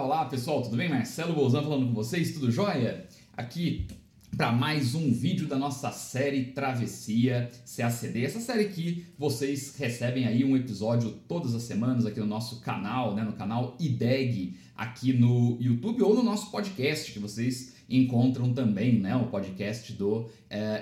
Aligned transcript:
olá 0.00 0.24
pessoal, 0.24 0.62
tudo 0.62 0.78
bem? 0.78 0.88
Marcelo 0.88 1.34
Bolzan 1.34 1.62
falando 1.62 1.88
com 1.88 1.92
vocês, 1.92 2.32
tudo 2.32 2.50
jóia? 2.50 3.06
Aqui 3.36 3.86
para 4.34 4.50
mais 4.50 4.94
um 4.94 5.12
vídeo 5.12 5.46
da 5.46 5.58
nossa 5.58 5.92
série 5.92 6.46
Travessia 6.52 7.50
CACD. 7.76 8.24
Essa 8.24 8.40
série 8.40 8.70
que 8.70 9.04
vocês 9.18 9.76
recebem 9.76 10.26
aí 10.26 10.42
um 10.42 10.56
episódio 10.56 11.10
todas 11.28 11.54
as 11.54 11.64
semanas 11.64 12.06
aqui 12.06 12.18
no 12.18 12.24
nosso 12.24 12.60
canal, 12.60 13.14
né, 13.14 13.22
no 13.22 13.34
canal 13.34 13.76
IDEG, 13.78 14.56
aqui 14.74 15.12
no 15.12 15.58
YouTube 15.60 16.02
ou 16.02 16.14
no 16.14 16.22
nosso 16.22 16.50
podcast 16.50 17.12
que 17.12 17.18
vocês 17.18 17.74
encontram 17.86 18.54
também, 18.54 18.98
né, 18.98 19.14
o 19.14 19.26
podcast 19.26 19.92
do 19.92 20.20
uh, 20.20 20.28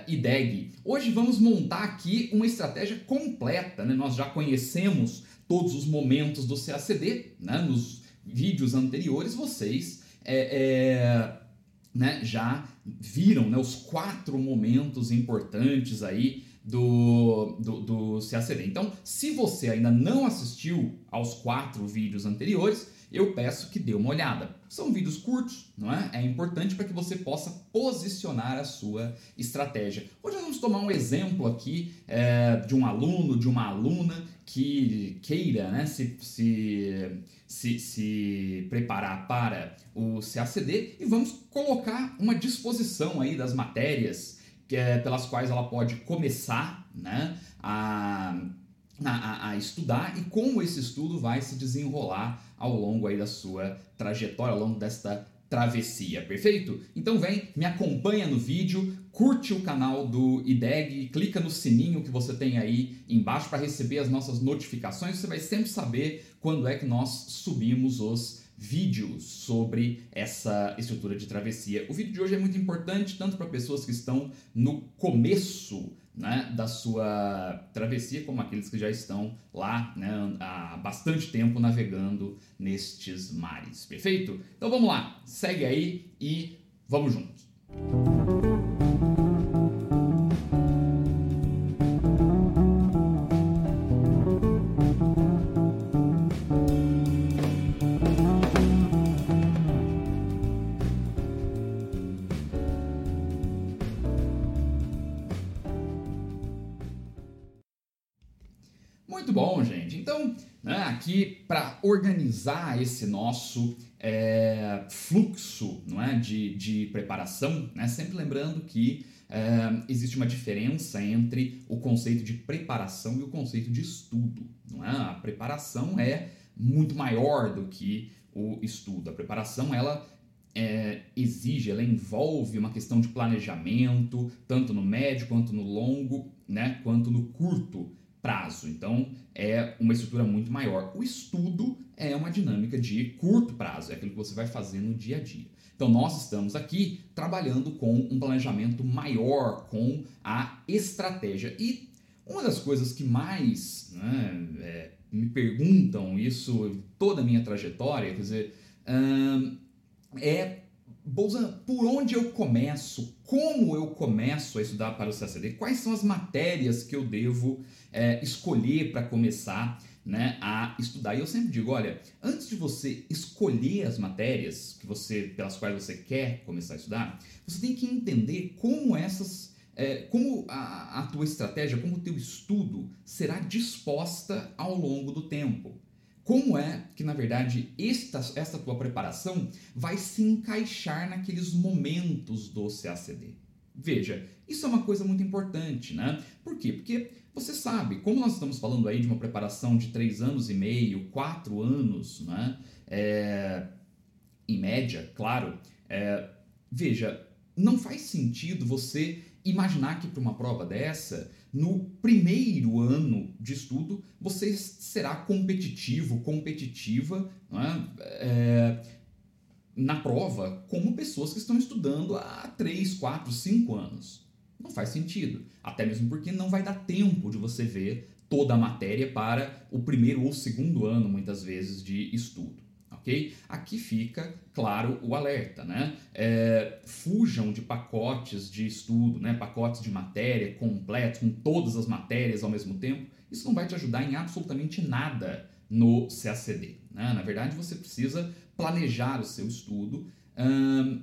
IDEG. 0.07 0.70
Hoje 0.85 1.11
vamos 1.11 1.41
montar 1.41 1.83
aqui 1.83 2.31
uma 2.33 2.47
estratégia 2.47 2.97
completa, 3.05 3.85
né? 3.85 3.95
Nós 3.95 4.14
já 4.14 4.27
conhecemos 4.27 5.25
todos 5.48 5.75
os 5.75 5.87
momentos 5.87 6.47
do 6.47 6.55
CACD, 6.55 7.33
né, 7.41 7.59
nos 7.59 8.07
vídeos 8.33 8.75
anteriores, 8.75 9.34
vocês 9.34 10.03
é, 10.25 10.39
é, 10.62 11.41
né, 11.95 12.21
já 12.23 12.67
viram 12.85 13.48
né, 13.48 13.59
os 13.59 13.75
quatro 13.75 14.39
momentos 14.39 15.11
importantes 15.11 16.03
aí 16.03 16.45
do, 16.65 17.57
do, 17.61 17.81
do 17.81 17.98
CACD. 18.20 18.66
Então, 18.66 18.92
se 19.05 19.33
você 19.33 19.70
ainda 19.70 19.91
não 19.91 20.27
assistiu 20.27 20.98
aos 21.11 21.34
quatro 21.34 21.86
vídeos 21.86 22.27
anteriores, 22.27 22.88
eu 23.11 23.33
peço 23.33 23.70
que 23.70 23.78
dê 23.78 23.94
uma 23.94 24.11
olhada. 24.11 24.55
São 24.69 24.92
vídeos 24.92 25.16
curtos, 25.16 25.72
não 25.77 25.92
é? 25.92 26.11
É 26.12 26.22
importante 26.22 26.74
para 26.74 26.84
que 26.84 26.92
você 26.92 27.16
possa 27.16 27.50
posicionar 27.72 28.58
a 28.58 28.64
sua 28.64 29.16
estratégia. 29.36 30.05
Hoje 30.22 30.36
nós 30.36 30.44
vamos 30.44 30.58
tomar 30.58 30.80
um 30.80 30.91
exemplo 30.91 31.46
aqui 31.46 31.94
é, 32.06 32.56
de 32.56 32.74
um 32.74 32.84
aluno, 32.84 33.39
de 33.39 33.48
uma 33.48 33.66
aluna 33.66 34.24
que 34.44 35.19
queira 35.22 35.70
né, 35.70 35.86
se, 35.86 36.16
se, 36.20 37.22
se, 37.46 37.78
se 37.78 38.66
preparar 38.69 39.27
para 39.27 39.77
o 39.94 40.20
CACD 40.20 40.96
e 41.00 41.05
vamos 41.06 41.33
colocar 41.50 42.14
uma 42.19 42.34
disposição 42.34 43.20
aí 43.20 43.36
das 43.36 43.55
matérias 43.55 44.39
é, 44.70 44.98
pelas 44.98 45.24
quais 45.27 45.50
ela 45.50 45.64
pode 45.64 45.96
começar 45.96 46.86
né, 46.95 47.39
a 47.63 48.36
a, 49.05 49.51
a, 49.51 49.57
estudar 49.57 50.19
e 50.19 50.23
como 50.23 50.61
esse 50.61 50.80
estudo 50.80 51.20
vai 51.20 51.41
se 51.41 51.55
desenrolar 51.55 52.45
ao 52.57 52.74
longo 52.74 53.07
aí 53.07 53.17
da 53.17 53.27
sua 53.27 53.79
trajetória, 53.96 54.55
ao 54.55 54.58
longo 54.58 54.79
desta 54.79 55.27
travessia, 55.48 56.23
perfeito? 56.23 56.80
Então 56.95 57.19
vem, 57.19 57.48
me 57.57 57.64
acompanha 57.64 58.27
no 58.27 58.39
vídeo, 58.39 58.96
curte 59.11 59.55
o 59.55 59.63
canal 59.63 60.07
do 60.07 60.42
IDEG, 60.45 61.08
clica 61.08 61.41
no 61.41 61.51
sininho 61.51 62.02
que 62.02 62.11
você 62.11 62.35
tem 62.35 62.58
aí 62.58 62.98
embaixo 63.08 63.48
para 63.48 63.58
receber 63.58 63.98
as 63.98 64.11
nossas 64.11 64.40
notificações, 64.40 65.17
você 65.17 65.27
vai 65.27 65.39
sempre 65.39 65.69
saber 65.69 66.35
quando 66.40 66.69
é 66.69 66.77
que 66.77 66.85
nós 66.85 67.08
subimos 67.29 68.01
os 68.01 68.42
vídeos 68.58 69.23
sobre 69.23 70.02
essa 70.11 70.75
estrutura 70.77 71.17
de 71.17 71.27
travessia. 71.27 71.86
O 71.89 71.95
vídeo 71.95 72.13
de 72.13 72.20
hoje 72.20 72.35
é 72.35 72.39
muito 72.39 72.58
importante 72.58 73.17
tanto 73.17 73.36
para 73.36 73.46
pessoas 73.46 73.85
que 73.85 73.92
estão 73.92 74.33
no 74.52 74.83
começo 74.98 75.92
né, 76.18 76.52
da 76.56 76.67
sua 76.67 77.68
travessia, 77.73 78.24
como 78.24 78.40
aqueles 78.40 78.68
que 78.68 78.79
já 78.79 78.90
estão 78.90 79.36
lá 79.55 79.92
né, 79.96 80.36
há 80.40 80.77
bastante 80.77 81.30
tempo 81.30 81.61
navegando 81.61 82.36
nestes 82.58 83.33
mares. 83.33 83.86
Perfeito? 83.86 84.40
Então 84.57 84.68
vamos 84.70 84.89
lá, 84.89 85.20
segue 85.24 85.64
aí 85.64 86.11
e 86.20 86.58
vamos 86.89 87.12
juntos. 87.12 87.46
Muito 87.70 88.48
para 111.27 111.79
organizar 111.83 112.80
esse 112.80 113.06
nosso 113.06 113.77
é, 113.98 114.84
fluxo 114.90 115.83
não 115.86 116.02
é, 116.02 116.18
de, 116.18 116.55
de 116.55 116.86
preparação, 116.86 117.70
né, 117.74 117.89
sempre 117.89 118.17
lembrando 118.17 118.61
que 118.62 119.05
é, 119.28 119.83
existe 119.89 120.17
uma 120.17 120.27
diferença 120.27 121.02
entre 121.02 121.62
o 121.68 121.78
conceito 121.78 122.24
de 122.24 122.33
preparação 122.33 123.18
e 123.18 123.23
o 123.23 123.28
conceito 123.28 123.70
de 123.70 123.80
estudo. 123.80 124.46
Não 124.70 124.84
é? 124.84 124.90
A 124.90 125.14
preparação 125.14 125.98
é 126.01 126.30
muito 126.57 126.95
maior 126.95 127.55
do 127.55 127.67
que 127.67 128.11
o 128.34 128.58
estudo. 128.62 129.11
A 129.11 129.12
preparação 129.12 129.75
ela 129.75 130.08
é, 130.55 131.02
exige, 131.14 131.70
ela 131.70 131.82
envolve 131.82 132.58
uma 132.58 132.70
questão 132.70 133.00
de 133.00 133.08
planejamento, 133.08 134.31
tanto 134.46 134.73
no 134.73 134.82
médio 134.82 135.26
quanto 135.26 135.52
no 135.52 135.62
longo, 135.62 136.32
né, 136.49 136.81
quanto 136.82 137.11
no 137.11 137.25
curto 137.26 137.93
prazo. 138.23 138.69
Então, 138.69 139.11
é 139.34 139.75
uma 139.79 139.93
estrutura 139.93 140.25
muito 140.25 140.50
maior. 140.50 140.93
O 140.96 141.02
estudo 141.02 141.79
é 141.96 142.14
uma 142.14 142.31
dinâmica 142.31 142.79
de 142.79 143.05
curto 143.19 143.55
prazo, 143.55 143.93
é 143.93 143.94
aquilo 143.94 144.11
que 144.11 144.17
você 144.17 144.34
vai 144.34 144.46
fazer 144.46 144.81
no 144.81 144.94
dia 144.94 145.19
a 145.19 145.20
dia. 145.20 145.46
Então, 145.75 145.88
nós 145.88 146.25
estamos 146.25 146.56
aqui 146.56 147.00
trabalhando 147.14 147.73
com 147.73 147.94
um 147.94 148.19
planejamento 148.19 148.82
maior, 148.82 149.69
com 149.69 150.02
a 150.25 150.61
estratégia. 150.67 151.55
E 151.58 151.88
uma 152.26 152.43
das 152.43 152.58
coisas 152.58 152.93
que 152.93 153.05
mais 153.05 153.93
né, 153.94 154.49
é, 154.61 154.90
me 155.11 155.26
perguntam 155.26 156.19
isso 156.19 156.82
toda 156.99 157.23
a 157.23 157.25
minha 157.25 157.43
trajetória, 157.43 158.12
quer 158.12 158.20
dizer, 158.20 158.55
hum, 158.88 159.56
é 160.17 160.58
Bolzan, 161.11 161.62
por 161.67 161.87
onde 161.87 162.14
eu 162.14 162.32
começo? 162.32 163.17
Como 163.25 163.75
eu 163.75 163.87
começo 163.88 164.58
a 164.58 164.62
estudar 164.62 164.91
para 164.93 165.08
o 165.08 165.19
CACD? 165.19 165.55
Quais 165.55 165.79
são 165.79 165.94
as 165.94 166.02
matérias 166.02 166.82
que 166.82 166.94
eu 166.94 167.02
devo 167.02 167.64
é, 167.91 168.23
escolher 168.23 168.93
para 168.93 169.02
começar 169.02 169.82
né, 170.05 170.37
a 170.43 170.76
estudar? 170.79 171.14
E 171.14 171.20
eu 171.20 171.26
sempre 171.26 171.49
digo, 171.49 171.70
olha, 171.70 171.99
antes 172.23 172.50
de 172.50 172.56
você 172.56 173.06
escolher 173.08 173.87
as 173.87 173.99
matérias 173.99 174.76
que 174.78 174.87
você, 174.87 175.32
pelas 175.34 175.56
quais 175.56 175.82
você 175.82 175.96
quer 175.96 176.44
começar 176.44 176.75
a 176.75 176.76
estudar, 176.76 177.19
você 177.46 177.58
tem 177.58 177.75
que 177.75 177.87
entender 177.87 178.55
como 178.58 178.94
essas 178.94 179.56
é, 179.75 180.02
como 180.10 180.44
a, 180.49 181.00
a 181.00 181.06
tua 181.06 181.25
estratégia, 181.25 181.78
como 181.78 181.96
o 181.96 182.00
teu 182.00 182.16
estudo 182.16 182.90
será 183.05 183.38
disposta 183.38 184.52
ao 184.58 184.75
longo 184.75 185.12
do 185.12 185.28
tempo. 185.28 185.81
Como 186.28 186.58
é 186.58 186.84
que, 186.94 187.02
na 187.02 187.14
verdade, 187.14 187.72
esta, 187.78 188.19
esta 188.38 188.58
tua 188.58 188.76
preparação 188.76 189.48
vai 189.75 189.96
se 189.96 190.22
encaixar 190.22 191.08
naqueles 191.08 191.54
momentos 191.54 192.50
do 192.50 192.69
CACD? 192.69 193.34
Veja, 193.75 194.28
isso 194.46 194.66
é 194.66 194.69
uma 194.69 194.82
coisa 194.82 195.04
muito 195.04 195.22
importante, 195.22 195.94
né? 195.94 196.22
Por 196.44 196.58
quê? 196.58 196.75
Porque 196.75 197.12
você 197.34 197.54
sabe, 197.54 198.00
como 198.00 198.20
nós 198.20 198.34
estamos 198.34 198.58
falando 198.58 198.86
aí 198.88 199.00
de 199.00 199.06
uma 199.06 199.16
preparação 199.16 199.78
de 199.78 199.88
três 199.88 200.20
anos 200.20 200.50
e 200.50 200.54
meio, 200.54 201.08
quatro 201.08 201.62
anos, 201.62 202.20
né? 202.20 202.58
É, 202.86 203.66
em 204.46 204.58
média, 204.58 205.10
claro. 205.14 205.58
É, 205.88 206.28
veja, 206.70 207.26
não 207.56 207.78
faz 207.78 208.02
sentido 208.02 208.66
você 208.66 209.24
imaginar 209.42 209.98
que 209.98 210.08
para 210.08 210.20
uma 210.20 210.34
prova 210.34 210.66
dessa, 210.66 211.31
no 211.52 211.80
primeiro 212.02 212.80
ano 212.80 213.34
de 213.40 213.52
estudo, 213.52 214.02
você 214.20 214.52
será 214.54 215.14
competitivo, 215.16 216.20
competitiva, 216.20 217.30
é? 217.52 218.02
É, 218.20 218.82
na 219.74 220.00
prova 220.00 220.64
como 220.68 220.94
pessoas 220.94 221.32
que 221.32 221.38
estão 221.38 221.56
estudando 221.56 222.16
há 222.16 222.52
3, 222.58 222.94
4, 222.94 223.32
5 223.32 223.74
anos. 223.74 224.26
Não 224.60 224.70
faz 224.70 224.88
sentido. 224.88 225.44
Até 225.62 225.86
mesmo 225.86 226.08
porque 226.08 226.32
não 226.32 226.50
vai 226.50 226.62
dar 226.62 226.74
tempo 226.74 227.30
de 227.30 227.38
você 227.38 227.64
ver 227.64 228.10
toda 228.28 228.54
a 228.54 228.58
matéria 228.58 229.10
para 229.10 229.66
o 229.70 229.78
primeiro 229.78 230.24
ou 230.24 230.32
segundo 230.32 230.84
ano, 230.84 231.08
muitas 231.08 231.42
vezes, 231.42 231.82
de 231.82 232.14
estudo. 232.14 232.68
Ok? 232.90 233.35
Aqui 233.49 233.79
fica, 233.79 234.35
claro, 234.55 234.99
o 235.02 235.14
alerta, 235.14 235.64
né? 235.64 235.96
É, 236.14 236.79
fujam 236.85 237.52
de 237.52 237.61
pacotes 237.61 238.50
de 238.50 238.67
estudo, 238.67 239.20
né? 239.20 239.35
pacotes 239.35 239.82
de 239.82 239.90
matéria 239.90 240.55
completos, 240.55 241.20
com 241.20 241.31
todas 241.31 241.76
as 241.76 241.87
matérias 241.87 242.43
ao 242.43 242.50
mesmo 242.50 242.75
tempo. 242.75 243.06
Isso 243.31 243.46
não 243.46 243.55
vai 243.55 243.67
te 243.67 243.75
ajudar 243.75 244.02
em 244.02 244.17
absolutamente 244.17 244.81
nada 244.81 245.49
no 245.69 246.08
CACD. 246.08 246.76
Né? 246.90 247.12
Na 247.12 247.23
verdade, 247.23 247.55
você 247.55 247.75
precisa 247.75 248.35
planejar 248.56 249.20
o 249.20 249.25
seu 249.25 249.46
estudo 249.46 250.06
hum, 250.37 251.02